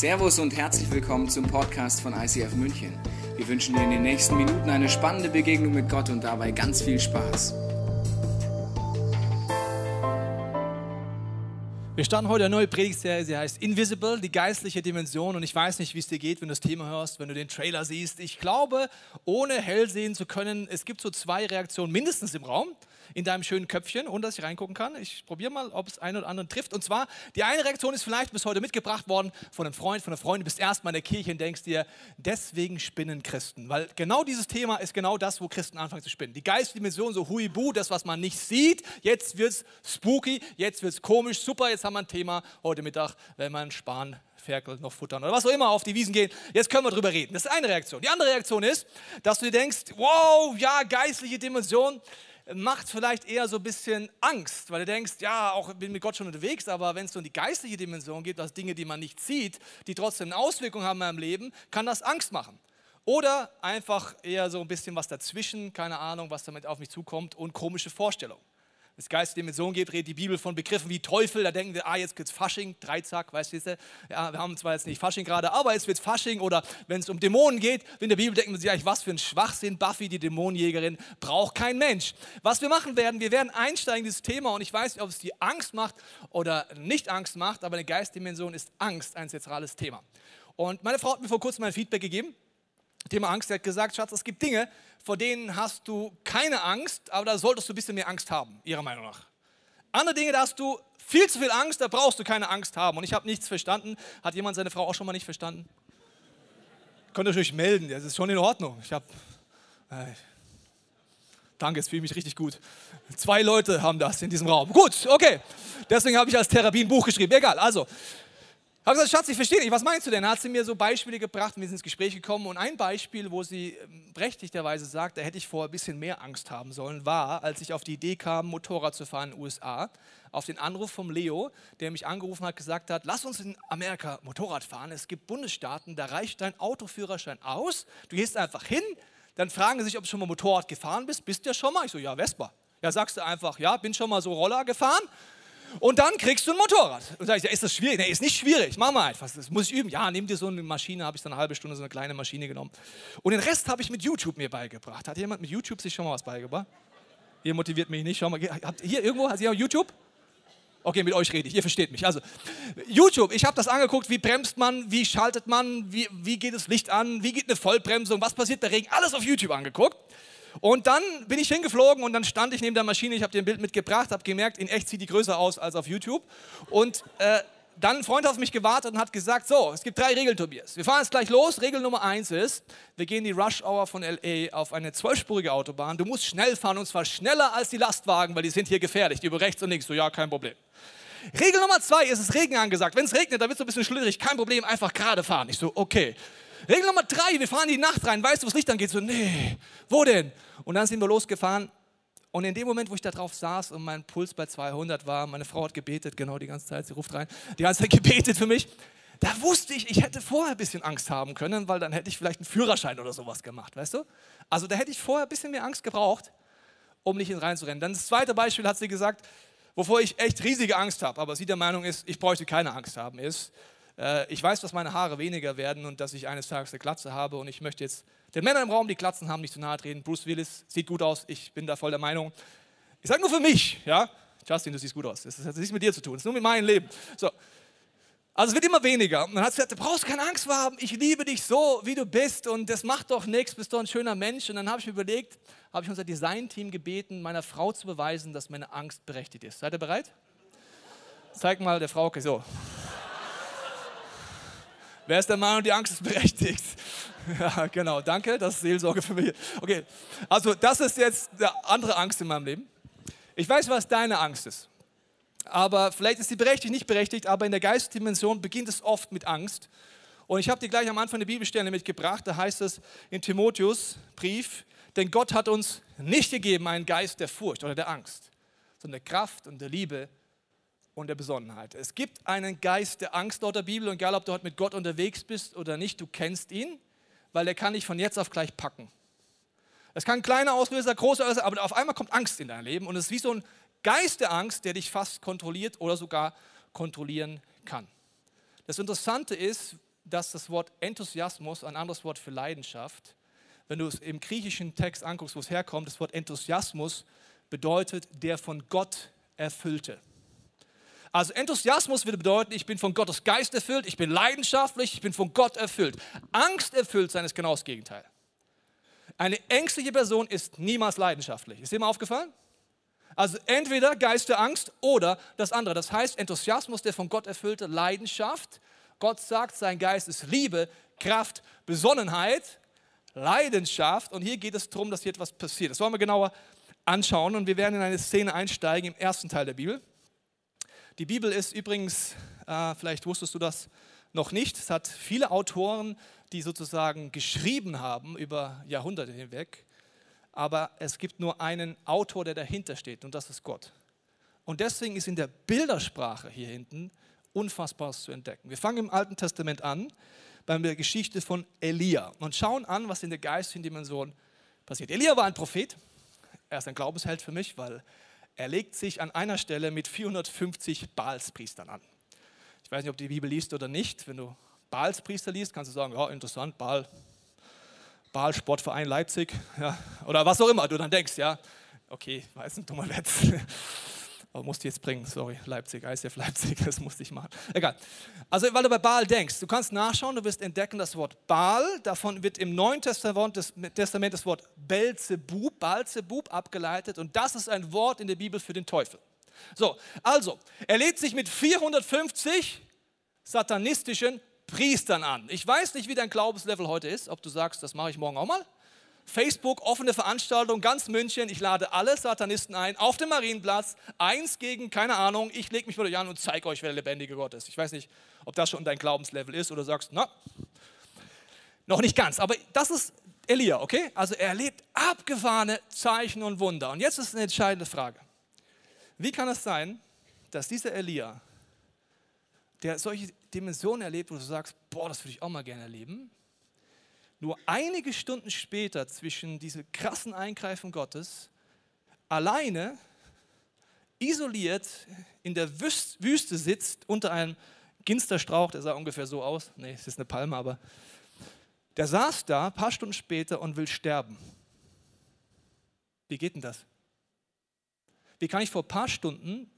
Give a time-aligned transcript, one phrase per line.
[0.00, 2.98] Servus und herzlich willkommen zum Podcast von ICF München.
[3.36, 6.80] Wir wünschen dir in den nächsten Minuten eine spannende Begegnung mit Gott und dabei ganz
[6.80, 7.52] viel Spaß.
[11.96, 15.36] Wir starten heute eine neue Predigtserie, sie heißt Invisible, die geistliche Dimension.
[15.36, 17.34] Und ich weiß nicht, wie es dir geht, wenn du das Thema hörst, wenn du
[17.34, 18.20] den Trailer siehst.
[18.20, 18.88] Ich glaube,
[19.26, 22.68] ohne hell sehen zu können, es gibt so zwei Reaktionen mindestens im Raum
[23.14, 24.96] in deinem schönen Köpfchen, ohne dass ich reingucken kann.
[24.96, 26.72] Ich probiere mal, ob es einen oder anderen trifft.
[26.72, 30.12] Und zwar, die eine Reaktion ist vielleicht bis heute mitgebracht worden von einem Freund, von
[30.12, 30.42] einer Freundin.
[30.42, 33.68] Du bist erstmal in der Kirche und denkst dir, deswegen spinnen Christen.
[33.68, 36.34] Weil genau dieses Thema ist genau das, wo Christen anfangen zu spinnen.
[36.34, 38.82] Die Geistdimension, so huibu, das, was man nicht sieht.
[39.02, 41.40] Jetzt wird es spooky, jetzt wird es komisch.
[41.40, 45.32] Super, jetzt haben wir ein Thema heute Mittag, wenn man sparen Ferkel noch futtern oder
[45.32, 46.30] was auch immer auf die Wiesen gehen.
[46.52, 47.34] Jetzt können wir drüber reden.
[47.34, 48.00] Das ist eine Reaktion.
[48.00, 48.86] Die andere Reaktion ist,
[49.22, 52.00] dass du dir denkst, wow, ja, geistliche Dimension
[52.54, 56.16] macht vielleicht eher so ein bisschen Angst, weil du denkst, ja, auch bin mit Gott
[56.16, 59.00] schon unterwegs, aber wenn es so in die geistliche Dimension geht, also Dinge, die man
[59.00, 62.58] nicht sieht, die trotzdem eine Auswirkung haben in meinem Leben, kann das Angst machen.
[63.04, 67.34] Oder einfach eher so ein bisschen was dazwischen, keine Ahnung, was damit auf mich zukommt
[67.34, 68.42] und komische Vorstellungen
[69.00, 71.42] es Geistdimension geht, redet die Bibel von Begriffen wie Teufel.
[71.42, 73.78] Da denken wir, ah, jetzt es Fasching, Dreizack, weißt du,
[74.10, 76.40] ja, wir haben zwar jetzt nicht Fasching gerade, aber jetzt wird Fasching.
[76.40, 79.18] Oder wenn es um Dämonen geht, in der Bibel denken wir sich, was für ein
[79.18, 82.14] Schwachsinn, Buffy, die Dämonenjägerin, braucht kein Mensch.
[82.42, 85.08] Was wir machen werden, wir werden einsteigen in dieses Thema und ich weiß nicht, ob
[85.08, 85.94] es dir Angst macht
[86.30, 90.02] oder nicht Angst macht, aber eine Geistdimension ist Angst ein zentrales Thema.
[90.56, 92.34] Und meine Frau hat mir vor kurzem ein Feedback gegeben
[93.08, 94.68] Thema Angst, er hat gesagt, Schatz, es gibt Dinge,
[95.02, 98.60] vor denen hast du keine Angst, aber da solltest du ein bisschen mehr Angst haben,
[98.64, 99.26] ihrer Meinung nach.
[99.92, 102.98] Andere Dinge, da hast du viel zu viel Angst, da brauchst du keine Angst haben.
[102.98, 103.96] Und ich habe nichts verstanden.
[104.22, 105.68] Hat jemand seine Frau auch schon mal nicht verstanden?
[107.12, 108.78] Könnt ihr euch melden, das ist schon in Ordnung.
[108.84, 109.04] Ich habe.
[109.90, 110.04] Äh,
[111.58, 112.60] danke, es fühlt mich richtig gut.
[113.16, 114.68] Zwei Leute haben das in diesem Raum.
[114.68, 115.40] Gut, okay.
[115.88, 117.32] Deswegen habe ich als Therapie ein Buch geschrieben.
[117.32, 117.88] Egal, also
[118.86, 120.26] habe gesagt, Schatz, ich verstehe nicht, was meinst du denn?
[120.26, 122.46] Hat sie mir so Beispiele gebracht wir sind ins Gespräch gekommen.
[122.46, 126.22] Und ein Beispiel, wo sie ähm, berechtigterweise sagt, da hätte ich vorher ein bisschen mehr
[126.22, 129.42] Angst haben sollen, war, als ich auf die Idee kam, Motorrad zu fahren in den
[129.42, 129.90] USA,
[130.32, 131.50] auf den Anruf vom Leo,
[131.80, 134.92] der mich angerufen hat, gesagt hat, lass uns in Amerika Motorrad fahren.
[134.92, 137.84] Es gibt Bundesstaaten, da reicht dein Autoführerschein aus.
[138.08, 138.82] Du gehst einfach hin,
[139.34, 141.24] dann fragen sie sich, ob du schon mal Motorrad gefahren bist.
[141.26, 141.84] Bist du ja schon mal?
[141.84, 142.50] Ich so, ja, Vespa.
[142.82, 145.02] Ja, sagst du einfach, ja, bin schon mal so Roller gefahren.
[145.78, 147.02] Und dann kriegst du ein Motorrad.
[147.18, 147.98] Und sag ich, ja, ist das schwierig?
[147.98, 148.76] Nee, ist nicht schwierig.
[148.76, 149.30] Mach mal einfach.
[149.30, 149.88] Das muss ich üben.
[149.88, 151.04] Ja, nimm dir so eine Maschine.
[151.04, 152.70] Habe ich dann eine halbe Stunde so eine kleine Maschine genommen.
[153.22, 155.06] Und den Rest habe ich mit YouTube mir beigebracht.
[155.06, 156.66] Hat jemand mit YouTube sich schon mal was beigebracht?
[157.44, 158.18] Ihr motiviert mich nicht.
[158.18, 159.92] Schau mal, habt hier irgendwo, hat jemand YouTube?
[160.82, 162.06] Okay, mit euch rede ich, ihr versteht mich.
[162.06, 162.20] Also,
[162.88, 166.68] YouTube, ich habe das angeguckt, wie bremst man, wie schaltet man, wie, wie geht das
[166.68, 169.98] Licht an, wie geht eine Vollbremsung, was passiert bei Regen, alles auf YouTube angeguckt.
[170.60, 173.38] Und dann bin ich hingeflogen und dann stand ich neben der Maschine, ich habe dir
[173.40, 176.22] ein Bild mitgebracht, habe gemerkt, in echt sieht die größer aus als auf YouTube.
[176.70, 177.40] Und äh,
[177.80, 180.76] dann ein Freund auf mich gewartet und hat gesagt, so, es gibt drei Regeln, Tobias.
[180.76, 181.60] Wir fahren jetzt gleich los.
[181.62, 182.64] Regel Nummer eins ist,
[182.96, 184.54] wir gehen die Rush Hour von L.A.
[184.54, 185.96] auf eine zwölfspurige Autobahn.
[185.96, 189.20] Du musst schnell fahren und zwar schneller als die Lastwagen, weil die sind hier gefährlich.
[189.20, 189.86] Die über rechts und links.
[189.86, 190.54] So, ja, kein Problem.
[191.38, 192.96] Regel Nummer zwei ist, es Regen angesagt.
[192.96, 194.18] Wenn es regnet, dann wird es ein bisschen schlürig.
[194.18, 195.48] Kein Problem, einfach gerade fahren.
[195.48, 196.14] Ich so, okay.
[196.70, 198.22] Regel Nummer drei, wir fahren die Nacht rein.
[198.22, 198.90] Weißt du, was Licht angeht?
[198.90, 199.58] So, nee,
[199.88, 200.30] wo denn?
[200.62, 201.70] Und dann sind wir losgefahren.
[202.30, 205.26] Und in dem Moment, wo ich da drauf saß und mein Puls bei 200 war,
[205.26, 207.26] meine Frau hat gebetet, genau die ganze Zeit, sie ruft rein,
[207.58, 208.68] die ganze Zeit gebetet für mich.
[209.18, 212.16] Da wusste ich, ich hätte vorher ein bisschen Angst haben können, weil dann hätte ich
[212.16, 214.04] vielleicht einen Führerschein oder sowas gemacht, weißt du?
[214.48, 216.30] Also da hätte ich vorher ein bisschen mehr Angst gebraucht,
[217.02, 217.80] um nicht reinzurennen.
[217.80, 219.26] Dann das zweite Beispiel hat sie gesagt,
[219.74, 222.96] wovor ich echt riesige Angst habe, aber sie der Meinung ist, ich bräuchte keine Angst
[222.96, 223.52] haben, ist,
[224.00, 227.12] äh, ich weiß, dass meine Haare weniger werden und dass ich eines Tages eine Glatze
[227.12, 229.76] habe und ich möchte jetzt den Männern im Raum, die Glatzen haben, nicht zu nahe
[229.76, 230.02] treten.
[230.02, 232.32] Bruce Willis sieht gut aus, ich bin da voll der Meinung.
[233.02, 234.08] Ich sage nur für mich, ja.
[234.48, 235.22] Justin, du siehst gut aus.
[235.22, 236.88] Das hat nichts mit dir zu tun, das ist nur mit meinem Leben.
[237.16, 237.30] So.
[238.32, 239.26] Also es wird immer weniger.
[239.26, 241.82] Und dann hat sie gesagt, du brauchst keine Angst vor haben, ich liebe dich so,
[241.84, 244.48] wie du bist und das macht doch nichts, bist doch ein schöner Mensch.
[244.48, 245.38] Und dann habe ich mir überlegt,
[245.74, 249.58] habe ich unser Designteam gebeten, meiner Frau zu beweisen, dass meine Angst berechtigt ist.
[249.58, 250.10] Seid ihr bereit?
[251.34, 252.42] Zeig mal der Frau, okay, so.
[255.10, 256.62] Wer ist der Meinung, die Angst ist berechtigt?
[257.38, 259.32] Ja, genau, danke, das ist Seelsorge für mich.
[259.60, 259.82] Okay,
[260.28, 262.68] also das ist jetzt eine andere Angst in meinem Leben.
[263.34, 264.68] Ich weiß, was deine Angst ist.
[265.44, 269.26] Aber vielleicht ist sie berechtigt, nicht berechtigt, aber in der Geistdimension beginnt es oft mit
[269.26, 269.68] Angst.
[270.28, 272.80] Und ich habe dir gleich am Anfang eine Bibelstelle mitgebracht, da heißt es
[273.10, 274.64] in Timotheus Brief,
[274.94, 278.30] denn Gott hat uns nicht gegeben einen Geist der Furcht oder der Angst,
[278.78, 280.08] sondern der Kraft und der Liebe
[280.94, 281.74] und der Besonnenheit.
[281.74, 284.56] Es gibt einen Geist der Angst laut der Bibel und egal, ob du heute mit
[284.56, 286.78] Gott unterwegs bist oder nicht, du kennst ihn,
[287.32, 288.90] weil er kann dich von jetzt auf gleich packen.
[289.94, 292.86] Es kann ein kleiner Auslöser, großer Auslöser, aber auf einmal kommt Angst in dein Leben
[292.86, 293.44] und es ist wie so ein
[293.82, 296.34] Geist der Angst, der dich fast kontrolliert oder sogar
[296.72, 297.88] kontrollieren kann.
[298.66, 303.14] Das Interessante ist, dass das Wort Enthusiasmus, ein anderes Wort für Leidenschaft,
[303.68, 307.04] wenn du es im griechischen Text anguckst, wo es herkommt, das Wort Enthusiasmus
[307.48, 310.00] bedeutet der von Gott erfüllte.
[311.12, 315.12] Also Enthusiasmus würde bedeuten, ich bin von Gottes Geist erfüllt, ich bin leidenschaftlich, ich bin
[315.12, 315.96] von Gott erfüllt.
[316.30, 318.04] Angst erfüllt sein ist genau das Gegenteil.
[319.18, 321.60] Eine ängstliche Person ist niemals leidenschaftlich.
[321.60, 322.32] Ist dir mal aufgefallen?
[323.16, 325.74] Also entweder Geist der Angst oder das andere.
[325.74, 328.60] Das heißt Enthusiasmus, der von Gott erfüllte Leidenschaft.
[329.00, 330.68] Gott sagt, sein Geist ist Liebe,
[330.98, 332.60] Kraft, Besonnenheit,
[333.14, 334.12] Leidenschaft.
[334.12, 335.72] Und hier geht es darum, dass hier etwas passiert.
[335.72, 336.32] Das wollen wir genauer
[336.84, 339.82] anschauen und wir werden in eine Szene einsteigen im ersten Teil der Bibel.
[340.98, 342.14] Die Bibel ist übrigens,
[342.46, 343.68] äh, vielleicht wusstest du das
[344.12, 345.96] noch nicht, es hat viele Autoren,
[346.32, 349.64] die sozusagen geschrieben haben über Jahrhunderte hinweg,
[350.32, 353.72] aber es gibt nur einen Autor, der dahinter steht und das ist Gott.
[354.44, 356.90] Und deswegen ist in der Bildersprache hier hinten
[357.32, 358.50] Unfassbares zu entdecken.
[358.50, 359.92] Wir fangen im Alten Testament an,
[360.44, 364.12] bei der Geschichte von Elia und schauen an, was in der geistigen Dimension
[364.66, 364.90] passiert.
[364.90, 365.76] Elia war ein Prophet,
[366.48, 367.84] er ist ein Glaubensheld für mich, weil
[368.40, 371.82] er legt sich an einer Stelle mit 450 Baalspriestern an.
[372.64, 374.08] Ich weiß nicht, ob du die Bibel liest oder nicht.
[374.08, 374.34] Wenn du
[374.70, 376.88] Baalspriester liest, kannst du sagen, ja, interessant, Baal,
[378.14, 379.76] Baal Sportverein Leipzig, ja,
[380.06, 381.38] oder was auch immer du dann denkst, ja.
[381.90, 383.30] Okay, war jetzt ein dummer Witz.
[384.32, 387.30] Aber musste ich jetzt bringen, sorry, Leipzig, ICF Leipzig, das musste ich machen.
[387.52, 387.74] Egal.
[388.28, 391.80] Also, weil du bei Baal denkst, du kannst nachschauen, du wirst entdecken, das Wort Baal,
[391.82, 397.48] davon wird im Neuen Testament das, Testament das Wort Belzebub, Balzebub abgeleitet und das ist
[397.48, 399.00] ein Wort in der Bibel für den Teufel.
[399.56, 400.38] So, also,
[400.68, 402.62] er lädt sich mit 450
[403.24, 405.26] satanistischen Priestern an.
[405.28, 408.16] Ich weiß nicht, wie dein Glaubenslevel heute ist, ob du sagst, das mache ich morgen
[408.16, 408.44] auch mal
[409.10, 411.28] Facebook, offene Veranstaltung, ganz München.
[411.28, 413.76] Ich lade alle Satanisten ein auf dem Marienplatz.
[413.98, 416.76] Eins gegen, keine Ahnung, ich lege mich mit euch an und zeige euch, wer der
[416.76, 417.48] lebendige Gott ist.
[417.48, 417.90] Ich weiß nicht,
[418.24, 420.08] ob das schon dein Glaubenslevel ist oder sagst, na,
[421.66, 422.20] noch nicht ganz.
[422.20, 422.92] Aber das ist
[423.26, 423.90] Elia, okay?
[423.94, 426.70] Also er erlebt abgefahrene Zeichen und Wunder.
[426.70, 428.00] Und jetzt ist eine entscheidende Frage.
[428.98, 429.80] Wie kann es sein,
[430.30, 431.20] dass dieser Elia,
[432.62, 436.10] der solche Dimensionen erlebt, wo du sagst, boah, das würde ich auch mal gerne erleben,
[437.20, 441.28] nur einige Stunden später zwischen diesem krassen Eingreifen Gottes
[442.08, 442.78] alleine
[443.98, 444.66] isoliert
[445.22, 447.36] in der Wüste sitzt unter einem
[447.84, 449.50] Ginsterstrauch, der sah ungefähr so aus.
[449.56, 450.58] Nee, es ist eine Palme, aber
[451.76, 454.16] der saß da ein paar Stunden später und will sterben.
[456.08, 456.64] Wie geht denn das?
[458.18, 459.50] Wie kann ich vor ein paar Stunden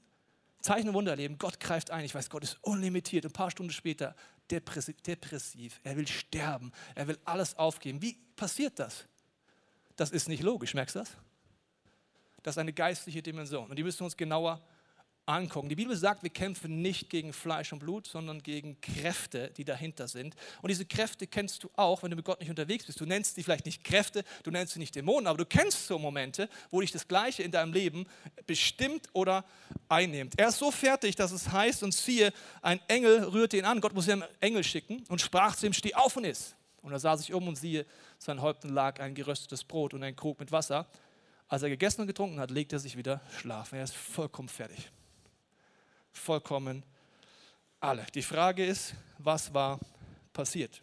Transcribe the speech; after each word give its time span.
Zeichen 0.61 0.89
und 0.89 0.93
Wunder 0.93 1.11
erleben? 1.11 1.37
Gott 1.37 1.59
greift 1.59 1.91
ein. 1.91 2.05
Ich 2.05 2.15
weiß, 2.15 2.29
Gott 2.29 2.43
ist 2.43 2.57
unlimitiert. 2.61 3.25
Und 3.25 3.31
ein 3.31 3.33
paar 3.33 3.51
Stunden 3.51 3.71
später 3.71 4.15
depressiv, 4.59 5.79
er 5.83 5.95
will 5.95 6.07
sterben, 6.07 6.71
er 6.95 7.07
will 7.07 7.19
alles 7.25 7.57
aufgeben. 7.57 8.01
Wie 8.01 8.17
passiert 8.35 8.79
das? 8.79 9.05
Das 9.95 10.11
ist 10.11 10.27
nicht 10.27 10.43
logisch, 10.43 10.73
merkst 10.73 10.95
du 10.95 10.99
das? 10.99 11.11
Das 12.41 12.55
ist 12.55 12.59
eine 12.59 12.73
geistliche 12.73 13.21
Dimension 13.21 13.69
und 13.69 13.75
die 13.77 13.83
müssen 13.83 13.99
wir 14.01 14.05
uns 14.05 14.17
genauer 14.17 14.61
angucken. 15.25 15.69
Die 15.69 15.75
Bibel 15.75 15.95
sagt, 15.95 16.23
wir 16.23 16.29
kämpfen 16.29 16.81
nicht 16.81 17.09
gegen 17.09 17.31
Fleisch 17.31 17.71
und 17.71 17.79
Blut, 17.79 18.07
sondern 18.07 18.43
gegen 18.43 18.79
Kräfte, 18.81 19.51
die 19.55 19.63
dahinter 19.63 20.07
sind. 20.07 20.35
Und 20.61 20.69
diese 20.69 20.85
Kräfte 20.85 21.27
kennst 21.27 21.63
du 21.63 21.69
auch, 21.75 22.03
wenn 22.03 22.09
du 22.09 22.17
mit 22.17 22.25
Gott 22.25 22.39
nicht 22.39 22.49
unterwegs 22.49 22.85
bist. 22.85 22.99
Du 22.99 23.05
nennst 23.05 23.35
sie 23.35 23.43
vielleicht 23.43 23.65
nicht 23.65 23.83
Kräfte, 23.83 24.23
du 24.43 24.51
nennst 24.51 24.73
sie 24.73 24.79
nicht 24.79 24.95
Dämonen, 24.95 25.27
aber 25.27 25.37
du 25.37 25.45
kennst 25.45 25.87
so 25.87 25.97
Momente, 25.97 26.49
wo 26.71 26.81
dich 26.81 26.91
das 26.91 27.07
Gleiche 27.07 27.43
in 27.43 27.51
deinem 27.51 27.73
Leben 27.73 28.05
bestimmt 28.45 29.07
oder 29.13 29.45
einnimmt. 29.87 30.37
Er 30.37 30.49
ist 30.49 30.59
so 30.59 30.71
fertig, 30.71 31.15
dass 31.15 31.31
es 31.31 31.51
heißt, 31.51 31.83
und 31.83 31.93
siehe, 31.93 32.33
ein 32.61 32.81
Engel 32.87 33.23
rührte 33.23 33.57
ihn 33.57 33.65
an. 33.65 33.79
Gott 33.79 33.93
muss 33.93 34.07
ihm 34.07 34.23
einen 34.23 34.31
Engel 34.41 34.63
schicken 34.63 35.03
und 35.07 35.21
sprach 35.21 35.55
zu 35.55 35.65
ihm, 35.65 35.73
steh 35.73 35.93
auf 35.95 36.17
und 36.17 36.25
iss. 36.25 36.55
Und 36.81 36.91
er 36.91 36.99
sah 36.99 37.15
sich 37.15 37.33
um 37.33 37.47
und 37.47 37.55
siehe, 37.55 37.85
sein 38.17 38.41
Häupten 38.41 38.69
lag 38.69 38.99
ein 38.99 39.15
geröstetes 39.15 39.63
Brot 39.63 39.93
und 39.93 40.03
ein 40.03 40.17
Krug 40.17 40.39
mit 40.41 40.51
Wasser. 40.51 40.85
Als 41.47 41.63
er 41.63 41.69
gegessen 41.69 42.01
und 42.01 42.07
getrunken 42.07 42.39
hat, 42.41 42.51
legte 42.51 42.75
er 42.75 42.79
sich 42.79 42.97
wieder 42.97 43.21
schlafen. 43.37 43.77
Er 43.77 43.85
ist 43.85 43.95
vollkommen 43.95 44.49
fertig 44.49 44.91
vollkommen 46.13 46.83
alle. 47.79 48.05
Die 48.13 48.21
Frage 48.21 48.65
ist, 48.65 48.93
was 49.17 49.53
war 49.53 49.79
passiert? 50.31 50.81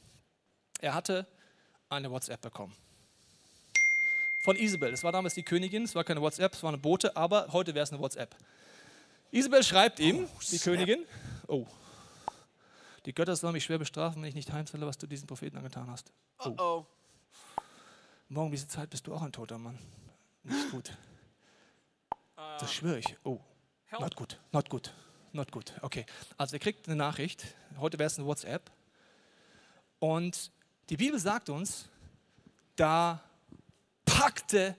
Er 0.81 0.95
hatte 0.95 1.26
eine 1.88 2.11
WhatsApp 2.11 2.40
bekommen. 2.40 2.75
Von 4.43 4.57
Isabel. 4.57 4.90
Das 4.90 5.02
war 5.02 5.12
damals 5.12 5.35
die 5.35 5.43
Königin. 5.43 5.85
Es 5.85 5.95
war 5.95 6.05
keine 6.05 6.21
WhatsApp, 6.21 6.55
es 6.55 6.62
war 6.62 6.71
eine 6.71 6.78
Bote, 6.78 7.16
aber 7.16 7.49
heute 7.52 7.75
wäre 7.75 7.85
es 7.85 7.93
eine 7.93 8.00
WhatsApp. 8.00 8.35
Isabel 9.31 9.62
schreibt 9.62 10.00
ihm, 10.00 10.25
oh, 10.25 10.40
die 10.50 10.59
Königin, 10.59 11.05
oh, 11.47 11.66
die 13.07 13.14
Götter 13.14 13.37
sollen 13.37 13.52
mich 13.52 13.64
schwer 13.64 13.78
bestrafen, 13.78 14.23
wenn 14.23 14.28
ich 14.28 14.35
nicht 14.35 14.52
heimzähle, 14.52 14.87
was 14.87 14.99
du 14.99 15.07
diesen 15.07 15.26
Propheten 15.26 15.57
angetan 15.57 15.90
hast. 15.90 16.12
Oh. 16.38 16.49
Uh 16.49 16.57
-oh. 16.57 16.87
Morgen 18.28 18.50
diese 18.50 18.69
Zeit 18.69 18.90
bist 18.90 19.07
du 19.07 19.14
auch 19.14 19.23
ein 19.23 19.33
toter 19.33 19.59
Mann. 19.59 19.78
Nicht 20.43 20.71
gut. 20.71 20.97
Das 22.37 22.62
uh. 22.62 22.66
schwöre 22.66 22.99
ich. 22.99 23.16
Oh, 23.25 23.40
not 23.99 24.16
gut, 24.16 24.40
not 24.52 24.69
gut 24.69 24.93
not 25.33 25.53
good. 25.53 25.73
Okay, 25.83 26.07
also 26.37 26.57
er 26.57 26.61
kriegt 26.61 26.87
eine 26.87 26.97
Nachricht, 26.97 27.45
heute 27.79 27.99
wäre 27.99 28.07
es 28.07 28.19
eine 28.19 28.27
WhatsApp. 28.27 28.71
Und 29.99 30.51
die 30.89 30.97
Bibel 30.97 31.19
sagt 31.19 31.49
uns, 31.49 31.89
da 32.77 33.23
packte 34.05 34.75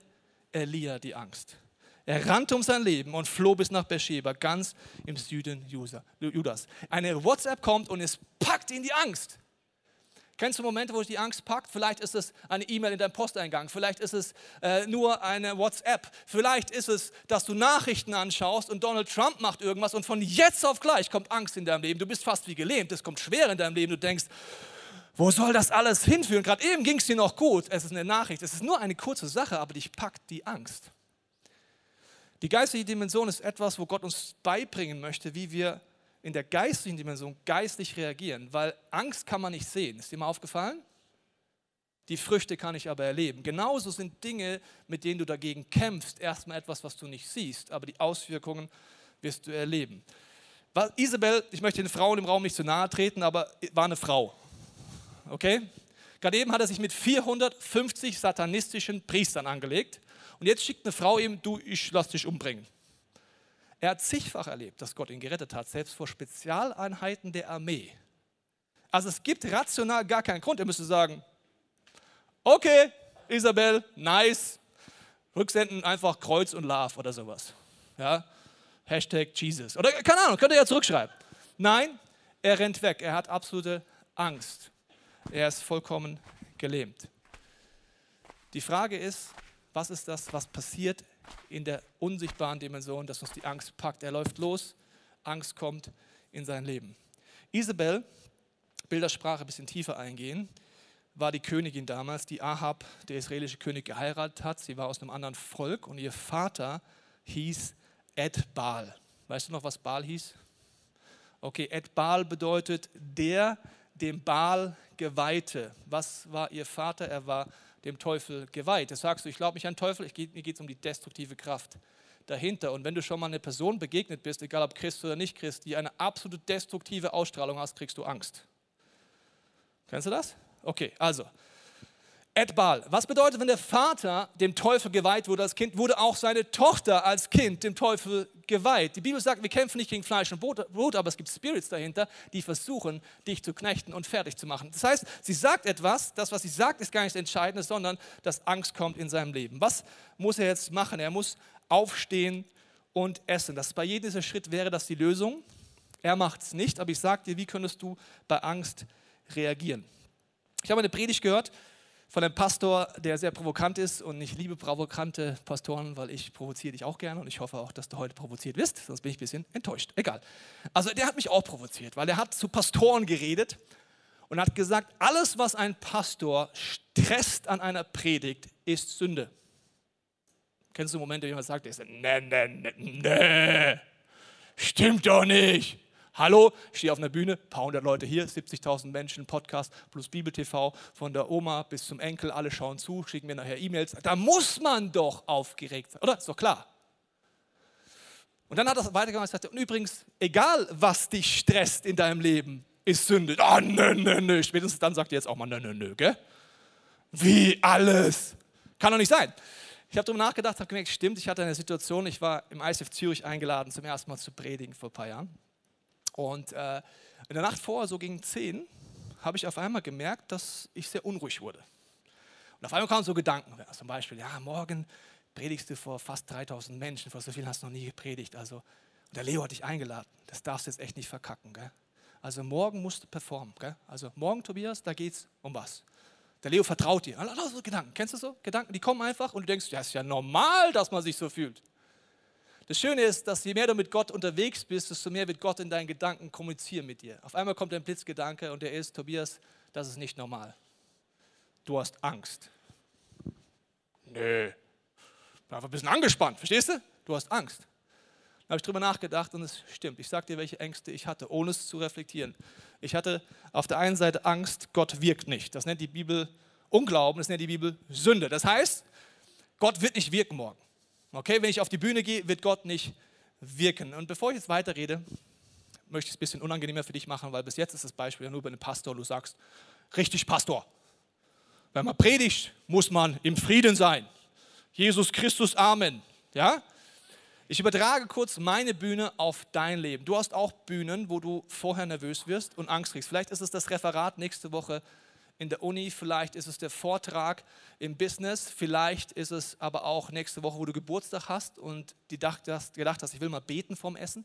Elia 0.52 0.98
die 0.98 1.14
Angst. 1.14 1.56
Er 2.04 2.26
rannte 2.26 2.56
um 2.56 2.62
sein 2.62 2.82
Leben 2.82 3.14
und 3.14 3.28
floh 3.28 3.54
bis 3.54 3.70
nach 3.70 3.84
Beersheba, 3.84 4.32
ganz 4.32 4.74
im 5.06 5.16
Süden 5.16 5.64
Judas. 5.68 6.66
Eine 6.90 7.22
WhatsApp 7.22 7.62
kommt 7.62 7.88
und 7.88 8.00
es 8.00 8.18
packt 8.38 8.70
ihn 8.72 8.82
die 8.82 8.92
Angst. 8.92 9.38
Kennst 10.36 10.58
du 10.58 10.62
Momente, 10.62 10.92
wo 10.92 10.98
dich 10.98 11.08
die 11.08 11.18
Angst 11.18 11.44
packt? 11.44 11.70
Vielleicht 11.70 12.00
ist 12.00 12.14
es 12.14 12.32
eine 12.48 12.64
E-Mail 12.64 12.92
in 12.92 12.98
deinem 12.98 13.12
Posteingang, 13.12 13.68
vielleicht 13.68 14.00
ist 14.00 14.14
es 14.14 14.34
äh, 14.60 14.86
nur 14.86 15.22
eine 15.22 15.56
WhatsApp, 15.56 16.10
vielleicht 16.26 16.70
ist 16.70 16.88
es, 16.88 17.12
dass 17.28 17.44
du 17.44 17.54
Nachrichten 17.54 18.14
anschaust 18.14 18.70
und 18.70 18.82
Donald 18.82 19.08
Trump 19.08 19.40
macht 19.40 19.62
irgendwas 19.62 19.94
und 19.94 20.04
von 20.04 20.20
jetzt 20.20 20.64
auf 20.64 20.80
gleich 20.80 21.10
kommt 21.10 21.30
Angst 21.30 21.56
in 21.56 21.64
deinem 21.64 21.82
Leben. 21.82 21.98
Du 21.98 22.06
bist 22.06 22.24
fast 22.24 22.48
wie 22.48 22.54
gelähmt, 22.54 22.90
es 22.92 23.04
kommt 23.04 23.20
schwer 23.20 23.50
in 23.50 23.58
deinem 23.58 23.74
Leben. 23.74 23.90
Du 23.90 23.98
denkst, 23.98 24.24
wo 25.14 25.30
soll 25.30 25.52
das 25.52 25.70
alles 25.70 26.04
hinführen? 26.04 26.42
Gerade 26.42 26.64
eben 26.64 26.84
ging 26.84 26.98
es 26.98 27.06
dir 27.06 27.16
noch 27.16 27.36
gut. 27.36 27.66
Es 27.68 27.84
ist 27.84 27.90
eine 27.90 28.04
Nachricht, 28.04 28.42
es 28.42 28.54
ist 28.54 28.62
nur 28.62 28.80
eine 28.80 28.94
kurze 28.94 29.28
Sache, 29.28 29.58
aber 29.58 29.74
dich 29.74 29.92
packt 29.92 30.30
die 30.30 30.46
Angst. 30.46 30.90
Die 32.40 32.48
geistliche 32.48 32.84
Dimension 32.84 33.28
ist 33.28 33.40
etwas, 33.40 33.78
wo 33.78 33.86
Gott 33.86 34.02
uns 34.02 34.34
beibringen 34.42 35.00
möchte, 35.00 35.34
wie 35.34 35.52
wir 35.52 35.80
in 36.22 36.32
der 36.32 36.44
geistlichen 36.44 36.96
Dimension 36.96 37.36
geistlich 37.44 37.96
reagieren, 37.96 38.48
weil 38.52 38.74
Angst 38.90 39.26
kann 39.26 39.40
man 39.40 39.52
nicht 39.52 39.66
sehen. 39.66 39.98
Ist 39.98 40.12
dir 40.12 40.16
mal 40.16 40.28
aufgefallen? 40.28 40.80
Die 42.08 42.16
Früchte 42.16 42.56
kann 42.56 42.74
ich 42.74 42.88
aber 42.88 43.04
erleben. 43.04 43.42
Genauso 43.42 43.90
sind 43.90 44.22
Dinge, 44.22 44.60
mit 44.86 45.04
denen 45.04 45.18
du 45.18 45.24
dagegen 45.24 45.68
kämpfst, 45.68 46.20
erstmal 46.20 46.58
etwas, 46.58 46.82
was 46.84 46.96
du 46.96 47.06
nicht 47.06 47.28
siehst, 47.28 47.70
aber 47.70 47.86
die 47.86 47.98
Auswirkungen 47.98 48.68
wirst 49.20 49.46
du 49.46 49.50
erleben. 49.50 50.04
Isabel, 50.96 51.44
ich 51.50 51.60
möchte 51.60 51.82
den 51.82 51.88
Frauen 51.88 52.18
im 52.18 52.24
Raum 52.24 52.42
nicht 52.42 52.56
zu 52.56 52.64
nahe 52.64 52.88
treten, 52.88 53.22
aber 53.22 53.48
war 53.72 53.84
eine 53.84 53.96
Frau. 53.96 54.34
okay? 55.28 55.60
Gerade 56.20 56.38
eben 56.38 56.52
hat 56.52 56.60
er 56.60 56.66
sich 56.66 56.78
mit 56.78 56.92
450 56.92 58.18
satanistischen 58.18 59.04
Priestern 59.06 59.46
angelegt 59.46 60.00
und 60.38 60.46
jetzt 60.46 60.64
schickt 60.64 60.84
eine 60.84 60.92
Frau 60.92 61.18
ihm, 61.18 61.40
du, 61.42 61.58
ich 61.64 61.90
lass 61.92 62.08
dich 62.08 62.26
umbringen. 62.26 62.66
Er 63.82 63.90
hat 63.90 64.00
zigfach 64.00 64.46
erlebt, 64.46 64.80
dass 64.80 64.94
Gott 64.94 65.10
ihn 65.10 65.18
gerettet 65.18 65.52
hat, 65.54 65.68
selbst 65.68 65.94
vor 65.94 66.06
Spezialeinheiten 66.06 67.32
der 67.32 67.50
Armee. 67.50 67.90
Also 68.92 69.08
es 69.08 69.20
gibt 69.20 69.44
rational 69.50 70.04
gar 70.04 70.22
keinen 70.22 70.40
Grund. 70.40 70.60
Er 70.60 70.66
müsste 70.66 70.84
sagen, 70.84 71.20
okay, 72.44 72.92
Isabel, 73.26 73.82
nice, 73.96 74.60
rücksenden 75.34 75.82
einfach 75.82 76.20
Kreuz 76.20 76.54
und 76.54 76.62
Love 76.62 76.96
oder 76.96 77.12
sowas. 77.12 77.54
Ja? 77.98 78.24
Hashtag 78.84 79.30
Jesus. 79.34 79.76
Oder 79.76 79.90
keine 79.90 80.26
Ahnung, 80.26 80.36
könnt 80.36 80.52
ihr 80.52 80.58
ja 80.58 80.66
zurückschreiben. 80.66 81.12
Nein, 81.58 81.98
er 82.40 82.60
rennt 82.60 82.82
weg. 82.82 83.02
Er 83.02 83.14
hat 83.14 83.28
absolute 83.28 83.82
Angst. 84.14 84.70
Er 85.32 85.48
ist 85.48 85.60
vollkommen 85.60 86.20
gelähmt. 86.56 87.08
Die 88.52 88.60
Frage 88.60 88.96
ist, 88.96 89.30
was 89.72 89.90
ist 89.90 90.06
das, 90.06 90.32
was 90.32 90.46
passiert 90.46 91.02
in 91.48 91.64
der 91.64 91.82
unsichtbaren 91.98 92.58
Dimension, 92.58 93.06
dass 93.06 93.22
uns 93.22 93.32
die 93.32 93.44
Angst 93.44 93.76
packt? 93.76 94.02
Er 94.02 94.12
läuft 94.12 94.38
los, 94.38 94.74
Angst 95.24 95.56
kommt 95.56 95.90
in 96.30 96.44
sein 96.44 96.64
Leben. 96.64 96.96
Isabel, 97.52 98.04
Bildersprache 98.88 99.44
ein 99.44 99.46
bisschen 99.46 99.66
tiefer 99.66 99.98
eingehen, 99.98 100.48
war 101.14 101.32
die 101.32 101.40
Königin 101.40 101.86
damals, 101.86 102.26
die 102.26 102.40
Ahab, 102.40 102.84
der 103.08 103.18
israelische 103.18 103.58
König, 103.58 103.84
geheiratet 103.84 104.44
hat. 104.44 104.60
Sie 104.60 104.76
war 104.76 104.88
aus 104.88 105.00
einem 105.00 105.10
anderen 105.10 105.34
Volk 105.34 105.86
und 105.86 105.98
ihr 105.98 106.12
Vater 106.12 106.80
hieß 107.24 107.74
Ed 108.14 108.54
Baal. 108.54 108.94
Weißt 109.28 109.48
du 109.48 109.52
noch, 109.52 109.62
was 109.62 109.78
Baal 109.78 110.04
hieß? 110.04 110.34
Okay, 111.40 111.68
Ed 111.70 111.94
Baal 111.94 112.24
bedeutet 112.24 112.88
der, 112.94 113.58
dem 113.94 114.22
Baal 114.22 114.76
geweihte. 114.96 115.74
Was 115.86 116.30
war 116.32 116.50
ihr 116.50 116.64
Vater? 116.64 117.06
Er 117.08 117.26
war 117.26 117.48
dem 117.84 117.98
Teufel 117.98 118.46
geweiht. 118.52 118.90
Jetzt 118.90 119.00
sagst 119.00 119.24
du, 119.24 119.28
ich 119.28 119.36
glaube 119.36 119.56
nicht 119.56 119.66
an 119.66 119.76
Teufel, 119.76 120.06
ich, 120.06 120.16
mir 120.16 120.42
geht 120.42 120.54
es 120.54 120.60
um 120.60 120.66
die 120.66 120.74
destruktive 120.74 121.36
Kraft 121.36 121.78
dahinter. 122.26 122.72
Und 122.72 122.84
wenn 122.84 122.94
du 122.94 123.02
schon 123.02 123.18
mal 123.18 123.26
eine 123.26 123.40
Person 123.40 123.78
begegnet 123.78 124.22
bist, 124.22 124.42
egal 124.42 124.62
ob 124.62 124.74
Christ 124.74 125.04
oder 125.04 125.16
nicht 125.16 125.36
Christ, 125.36 125.64
die 125.64 125.76
eine 125.76 125.90
absolute 125.98 126.38
destruktive 126.38 127.12
Ausstrahlung 127.12 127.58
hast, 127.58 127.76
kriegst 127.76 127.98
du 127.98 128.04
Angst. 128.04 128.46
Kennst 129.88 130.06
du 130.06 130.10
das? 130.10 130.36
Okay, 130.62 130.92
also 130.98 131.24
Edbal. 132.34 132.82
Was 132.88 133.06
bedeutet, 133.06 133.38
wenn 133.40 133.46
der 133.46 133.58
Vater 133.58 134.30
dem 134.36 134.54
Teufel 134.54 134.90
geweiht 134.90 135.28
wurde 135.28 135.42
als 135.42 135.54
Kind, 135.54 135.76
wurde 135.76 135.98
auch 135.98 136.16
seine 136.16 136.50
Tochter 136.50 137.04
als 137.04 137.28
Kind 137.28 137.62
dem 137.62 137.74
Teufel 137.74 138.26
geweiht. 138.46 138.96
Die 138.96 139.02
Bibel 139.02 139.20
sagt, 139.20 139.42
wir 139.42 139.50
kämpfen 139.50 139.76
nicht 139.76 139.90
gegen 139.90 140.02
Fleisch 140.02 140.32
und 140.32 140.40
Blut, 140.40 140.96
aber 140.96 141.08
es 141.08 141.16
gibt 141.18 141.28
Spirits 141.28 141.68
dahinter, 141.68 142.08
die 142.32 142.40
versuchen, 142.40 143.02
dich 143.26 143.42
zu 143.42 143.52
knechten 143.52 143.92
und 143.92 144.06
fertig 144.06 144.36
zu 144.38 144.46
machen. 144.46 144.70
Das 144.72 144.82
heißt, 144.82 145.06
sie 145.20 145.34
sagt 145.34 145.66
etwas, 145.66 146.14
das, 146.14 146.32
was 146.32 146.40
sie 146.40 146.48
sagt, 146.48 146.80
ist 146.80 146.90
gar 146.90 147.02
nicht 147.02 147.14
das 147.14 147.20
Entscheidende, 147.20 147.62
sondern 147.62 147.98
dass 148.22 148.46
Angst 148.46 148.74
kommt 148.74 148.96
in 148.96 149.10
seinem 149.10 149.34
Leben. 149.34 149.60
Was 149.60 149.84
muss 150.16 150.38
er 150.38 150.46
jetzt 150.46 150.72
machen? 150.72 151.00
Er 151.00 151.10
muss 151.10 151.36
aufstehen 151.68 152.46
und 152.94 153.20
essen. 153.26 153.54
Das 153.54 153.74
bei 153.74 153.84
jedem 153.84 154.08
dieser 154.08 154.22
Schritt 154.22 154.50
wäre 154.50 154.70
das 154.70 154.86
die 154.86 154.94
Lösung. 154.94 155.42
Er 156.00 156.16
macht 156.16 156.40
es 156.40 156.54
nicht, 156.54 156.80
aber 156.80 156.90
ich 156.90 156.98
sage 156.98 157.24
dir, 157.26 157.36
wie 157.36 157.46
könntest 157.46 157.82
du 157.82 157.94
bei 158.26 158.38
Angst 158.38 158.86
reagieren? 159.36 159.84
Ich 160.64 160.70
habe 160.70 160.80
eine 160.80 160.88
Predigt 160.88 161.20
gehört 161.20 161.52
von 162.12 162.22
einem 162.22 162.34
Pastor, 162.34 162.88
der 162.98 163.16
sehr 163.16 163.30
provokant 163.30 163.78
ist 163.78 164.02
und 164.02 164.20
ich 164.20 164.36
liebe 164.36 164.54
provokante 164.54 165.38
Pastoren, 165.46 165.96
weil 165.96 166.10
ich 166.10 166.34
provoziere 166.34 166.72
dich 166.72 166.84
auch 166.84 166.98
gerne 166.98 167.18
und 167.18 167.26
ich 167.26 167.40
hoffe 167.40 167.56
auch, 167.56 167.72
dass 167.72 167.88
du 167.88 167.96
heute 167.96 168.14
provoziert 168.14 168.58
wirst, 168.58 168.84
sonst 168.84 169.00
bin 169.00 169.12
ich 169.12 169.16
ein 169.16 169.20
bisschen 169.20 169.46
enttäuscht. 169.54 169.92
Egal. 169.96 170.20
Also 170.74 170.90
der 170.90 171.06
hat 171.06 171.16
mich 171.16 171.30
auch 171.30 171.42
provoziert, 171.42 171.96
weil 171.96 172.06
er 172.10 172.18
hat 172.18 172.34
zu 172.34 172.48
Pastoren 172.48 173.06
geredet 173.06 173.56
und 174.28 174.38
hat 174.38 174.54
gesagt, 174.54 174.94
alles, 174.98 175.38
was 175.38 175.54
ein 175.54 175.74
Pastor 175.74 176.50
stresst 176.52 177.48
an 177.48 177.62
einer 177.62 177.82
Predigt, 177.82 178.46
ist 178.66 178.98
Sünde. 178.98 179.30
Kennst 180.74 180.92
du 180.92 180.98
Momente, 180.98 181.26
wo 181.26 181.28
jemand 181.28 181.46
sagt, 181.46 181.64
der 181.64 181.70
ist, 181.70 181.82
nee, 181.82 182.20
nee, 182.20 182.46
nee, 182.46 182.72
nee, 182.76 183.80
stimmt 184.56 185.06
doch 185.06 185.24
nicht. 185.24 185.78
Hallo, 186.14 186.52
ich 186.72 186.78
stehe 186.80 186.92
auf 186.92 186.98
einer 186.98 187.08
Bühne, 187.08 187.32
ein 187.32 187.48
paar 187.48 187.64
hundert 187.64 187.84
Leute 187.84 188.04
hier, 188.04 188.28
70.000 188.28 188.90
Menschen, 188.90 189.24
Podcast 189.24 189.72
plus 189.90 190.10
Bibel 190.10 190.30
TV, 190.30 190.74
von 190.92 191.14
der 191.14 191.30
Oma 191.30 191.62
bis 191.62 191.86
zum 191.86 192.00
Enkel, 192.00 192.30
alle 192.30 192.50
schauen 192.50 192.76
zu, 192.76 193.02
schicken 193.04 193.28
mir 193.28 193.34
nachher 193.34 193.56
E-Mails. 193.56 193.96
Da 194.02 194.14
muss 194.14 194.60
man 194.60 194.92
doch 194.92 195.26
aufgeregt 195.26 195.92
sein, 195.92 196.02
oder? 196.02 196.18
Ist 196.18 196.28
doch 196.28 196.36
klar. 196.36 196.66
Und 198.50 198.58
dann 198.58 198.68
hat 198.68 198.76
er 198.76 198.84
weitergemacht 198.92 199.32
und 199.32 199.40
gesagt, 199.40 199.46
und 199.46 199.58
übrigens, 199.58 200.04
egal 200.20 200.68
was 200.70 201.08
dich 201.08 201.38
stresst 201.38 201.86
in 201.86 201.96
deinem 201.96 202.20
Leben, 202.20 202.66
ist 202.84 203.06
Sünde. 203.06 203.34
Ah, 203.38 203.62
nö, 203.62 203.94
nö, 203.94 204.20
nö. 204.20 204.42
Spätestens 204.42 204.78
dann 204.78 204.94
sagt 204.94 205.12
er 205.12 205.16
jetzt 205.16 205.26
auch 205.26 205.36
mal 205.36 205.46
nö, 205.46 205.60
nö, 205.60 205.72
nö, 205.72 205.94
gell? 205.94 206.18
Wie 207.10 207.58
alles? 207.62 208.36
Kann 208.78 208.90
doch 208.90 208.98
nicht 208.98 209.08
sein. 209.08 209.32
Ich 209.88 209.96
habe 209.96 210.04
darüber 210.04 210.24
nachgedacht, 210.24 210.60
habe 210.60 210.68
gemerkt, 210.68 210.90
stimmt, 210.90 211.16
ich 211.16 211.26
hatte 211.26 211.42
eine 211.42 211.54
Situation, 211.54 212.06
ich 212.06 212.20
war 212.20 212.42
im 212.50 212.60
ISF 212.60 212.90
Zürich 212.90 213.24
eingeladen, 213.24 213.70
zum 213.70 213.84
ersten 213.86 214.10
Mal 214.10 214.18
zu 214.18 214.30
predigen 214.30 214.74
vor 214.74 214.90
ein 214.90 214.92
paar 214.92 215.08
Jahren. 215.08 215.30
Und 216.12 216.52
äh, 216.52 216.78
in 217.28 217.34
der 217.34 217.42
Nacht 217.42 217.58
vorher, 217.58 217.88
so 217.88 217.98
gegen 217.98 218.22
10, 218.22 218.66
habe 219.22 219.36
ich 219.36 219.46
auf 219.46 219.58
einmal 219.58 219.82
gemerkt, 219.82 220.32
dass 220.32 220.68
ich 220.74 220.88
sehr 220.88 221.04
unruhig 221.04 221.40
wurde. 221.40 221.62
Und 222.60 222.66
auf 222.66 222.72
einmal 222.72 222.88
kamen 222.88 223.04
so 223.04 223.14
Gedanken, 223.14 223.56
zum 223.72 223.86
Beispiel, 223.86 224.18
ja, 224.18 224.38
morgen 224.40 224.86
predigst 225.34 225.70
du 225.70 225.76
vor 225.76 225.98
fast 225.98 226.30
3000 226.30 226.78
Menschen, 226.78 227.10
vor 227.10 227.20
so 227.20 227.32
vielen 227.32 227.46
hast 227.46 227.62
du 227.62 227.66
noch 227.66 227.72
nie 227.72 227.86
gepredigt. 227.86 228.36
Also, 228.36 228.56
und 228.56 229.16
der 229.16 229.24
Leo 229.24 229.42
hat 229.42 229.50
dich 229.50 229.64
eingeladen, 229.64 230.08
das 230.26 230.42
darfst 230.42 230.66
du 230.66 230.70
jetzt 230.70 230.80
echt 230.80 230.96
nicht 230.96 231.08
verkacken. 231.08 231.52
Gell? 231.52 231.70
Also 232.20 232.42
morgen 232.42 232.82
musst 232.82 233.02
du 233.02 233.06
performen. 233.06 233.54
Gell? 233.58 233.76
Also 233.86 234.10
morgen, 234.14 234.42
Tobias, 234.42 234.82
da 234.82 234.94
geht 234.94 235.14
es 235.14 235.28
um 235.42 235.54
was. 235.54 235.82
Der 236.42 236.50
Leo 236.50 236.64
vertraut 236.64 237.06
dir. 237.06 237.18
Also 237.18 237.48
so 237.48 237.62
Gedanken, 237.62 237.92
kennst 237.94 238.14
du 238.14 238.18
so? 238.18 238.36
Gedanken, 238.42 238.72
die 238.72 238.80
kommen 238.80 239.02
einfach 239.02 239.34
und 239.34 239.42
du 239.42 239.46
denkst, 239.46 239.70
ja, 239.70 239.80
ist 239.80 239.92
ja 239.92 240.02
normal, 240.02 240.72
dass 240.72 240.90
man 240.90 241.02
sich 241.02 241.16
so 241.16 241.28
fühlt. 241.28 241.62
Das 242.72 242.80
Schöne 242.80 243.02
ist, 243.02 243.28
dass 243.28 243.44
je 243.44 243.52
mehr 243.52 243.66
du 243.66 243.74
mit 243.74 243.90
Gott 243.90 244.10
unterwegs 244.10 244.64
bist, 244.64 244.88
desto 244.88 245.10
mehr 245.10 245.28
wird 245.28 245.38
Gott 245.38 245.60
in 245.60 245.68
deinen 245.68 245.86
Gedanken 245.86 246.32
kommunizieren 246.32 246.86
mit 246.86 247.02
dir. 247.02 247.18
Auf 247.20 247.34
einmal 247.34 247.54
kommt 247.54 247.74
ein 247.74 247.84
Blitzgedanke 247.84 248.50
und 248.50 248.62
der 248.62 248.72
ist, 248.72 248.96
Tobias, 248.96 249.40
das 249.74 249.88
ist 249.88 249.98
nicht 249.98 250.16
normal. 250.16 250.56
Du 251.66 251.78
hast 251.78 252.02
Angst. 252.02 252.48
Nö. 254.06 254.46
Bin 254.46 254.54
einfach 255.50 255.68
ein 255.68 255.70
bisschen 255.70 255.88
angespannt, 255.88 256.38
verstehst 256.38 256.70
du? 256.70 256.80
Du 257.04 257.14
hast 257.14 257.30
Angst. 257.30 257.58
Dann 257.58 258.54
habe 258.54 258.56
ich 258.56 258.62
drüber 258.62 258.80
nachgedacht 258.80 259.34
und 259.34 259.42
es 259.42 259.62
stimmt. 259.70 259.98
Ich 259.98 260.08
sage 260.08 260.24
dir, 260.24 260.38
welche 260.38 260.58
Ängste 260.58 260.92
ich 260.92 261.06
hatte, 261.06 261.30
ohne 261.30 261.50
es 261.50 261.66
zu 261.66 261.76
reflektieren. 261.76 262.34
Ich 262.80 262.94
hatte 262.94 263.20
auf 263.52 263.66
der 263.66 263.80
einen 263.80 263.96
Seite 263.96 264.24
Angst, 264.24 264.72
Gott 264.72 265.02
wirkt 265.02 265.28
nicht. 265.28 265.54
Das 265.54 265.66
nennt 265.66 265.82
die 265.82 265.88
Bibel 265.88 266.26
Unglauben, 266.70 267.20
das 267.20 267.28
nennt 267.28 267.42
die 267.42 267.48
Bibel 267.48 267.76
Sünde. 267.90 268.30
Das 268.30 268.46
heißt, 268.46 268.82
Gott 269.58 269.82
wird 269.82 269.94
nicht 269.94 270.10
wirken 270.10 270.36
morgen. 270.36 270.56
Okay, 271.14 271.42
wenn 271.42 271.50
ich 271.50 271.60
auf 271.60 271.68
die 271.68 271.76
Bühne 271.76 272.02
gehe, 272.02 272.26
wird 272.26 272.40
Gott 272.40 272.64
nicht 272.64 272.94
wirken. 273.40 273.92
Und 273.92 274.06
bevor 274.06 274.30
ich 274.30 274.36
jetzt 274.36 274.48
weiterrede, 274.48 275.02
möchte 275.90 276.08
ich 276.08 276.12
es 276.12 276.16
ein 276.16 276.20
bisschen 276.20 276.40
unangenehmer 276.40 276.82
für 276.82 276.94
dich 276.94 277.06
machen, 277.06 277.30
weil 277.32 277.42
bis 277.42 277.56
jetzt 277.56 277.74
ist 277.74 277.84
das 277.84 277.92
Beispiel 277.92 278.24
ja 278.24 278.30
nur 278.30 278.40
bei 278.40 278.48
einem 278.48 278.58
Pastor, 278.58 278.94
du 278.94 279.04
sagst, 279.04 279.36
richtig 279.94 280.24
Pastor. 280.26 280.64
Wenn 281.74 281.84
man 281.84 281.96
predigt, 281.96 282.52
muss 282.66 282.90
man 282.90 283.20
im 283.22 283.36
Frieden 283.36 283.76
sein. 283.76 284.08
Jesus 284.72 285.12
Christus, 285.12 285.54
Amen. 285.54 286.00
Ja? 286.32 286.62
Ich 287.46 287.60
übertrage 287.60 288.06
kurz 288.06 288.38
meine 288.38 288.72
Bühne 288.72 289.12
auf 289.18 289.46
dein 289.52 289.80
Leben. 289.80 290.06
Du 290.06 290.16
hast 290.16 290.32
auch 290.32 290.52
Bühnen, 290.52 291.10
wo 291.10 291.20
du 291.20 291.44
vorher 291.46 291.84
nervös 291.84 292.26
wirst 292.26 292.56
und 292.56 292.70
Angst 292.70 292.92
kriegst. 292.92 293.10
Vielleicht 293.10 293.30
ist 293.30 293.42
es 293.42 293.50
das 293.50 293.68
Referat 293.68 294.16
nächste 294.16 294.50
Woche 294.50 294.82
in 295.42 295.48
der 295.48 295.62
Uni, 295.62 295.90
vielleicht 295.90 296.36
ist 296.36 296.46
es 296.46 296.56
der 296.56 296.70
Vortrag 296.70 297.44
im 297.78 297.96
Business, 297.96 298.48
vielleicht 298.48 299.12
ist 299.12 299.32
es 299.32 299.60
aber 299.60 299.84
auch 299.84 300.10
nächste 300.10 300.42
Woche, 300.42 300.58
wo 300.58 300.64
du 300.64 300.72
Geburtstag 300.72 301.28
hast 301.28 301.58
und 301.58 301.94
gedacht 302.08 302.42
hast, 302.48 302.74
gedacht 302.74 303.02
hast 303.02 303.12
ich 303.12 303.20
will 303.20 303.28
mal 303.28 303.40
beten 303.40 303.76
vorm 303.76 303.96
Essen. 303.96 304.24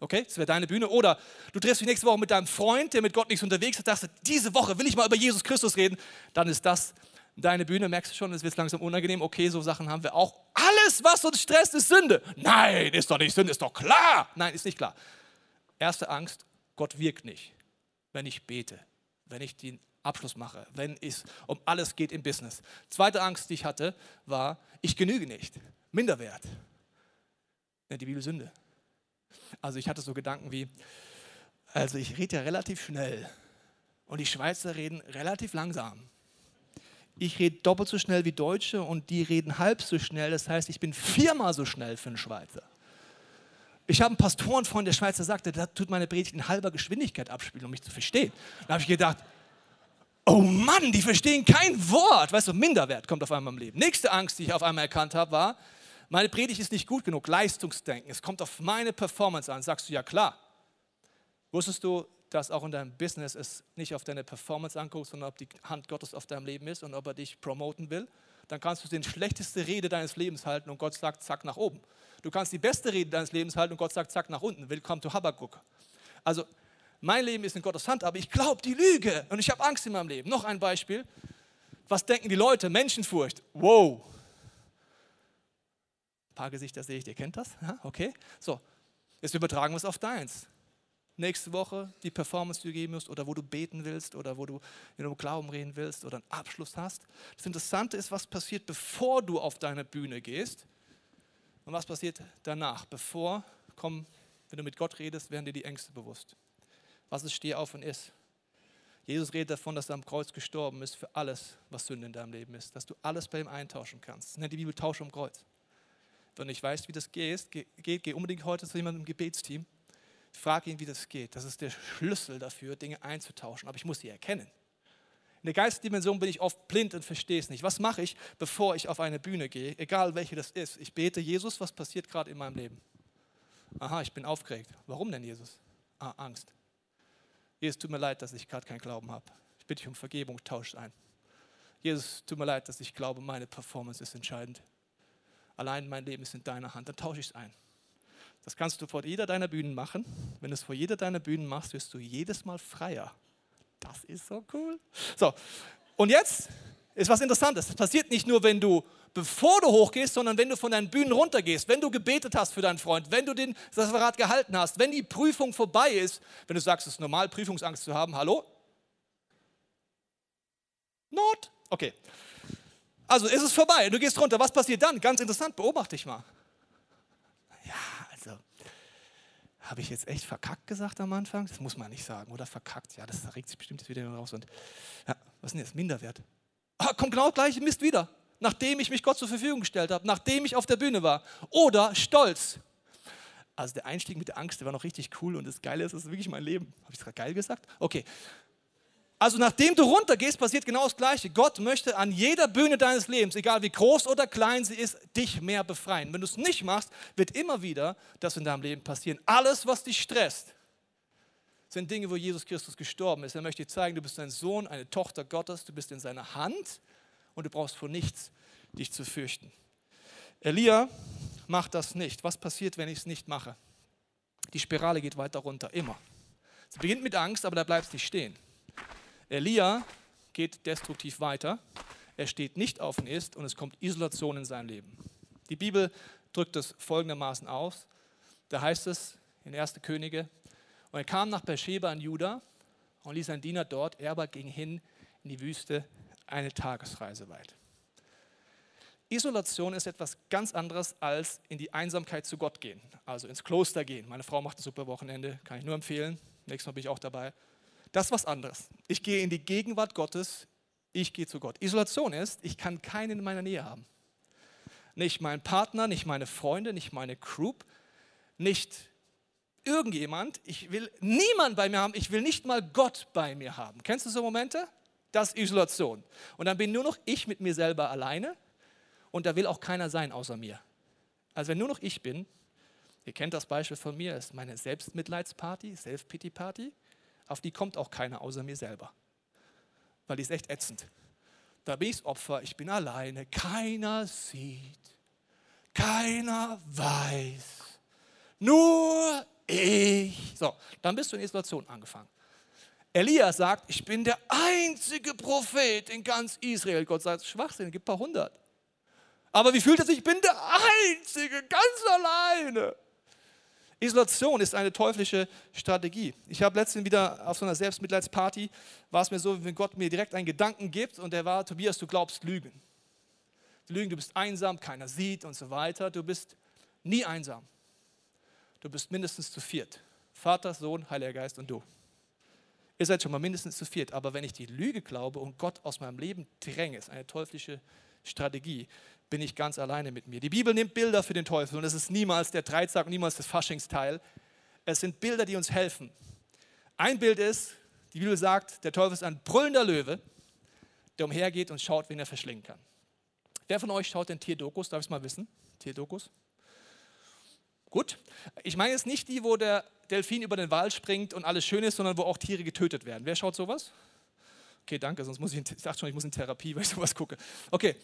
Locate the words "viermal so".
40.92-41.64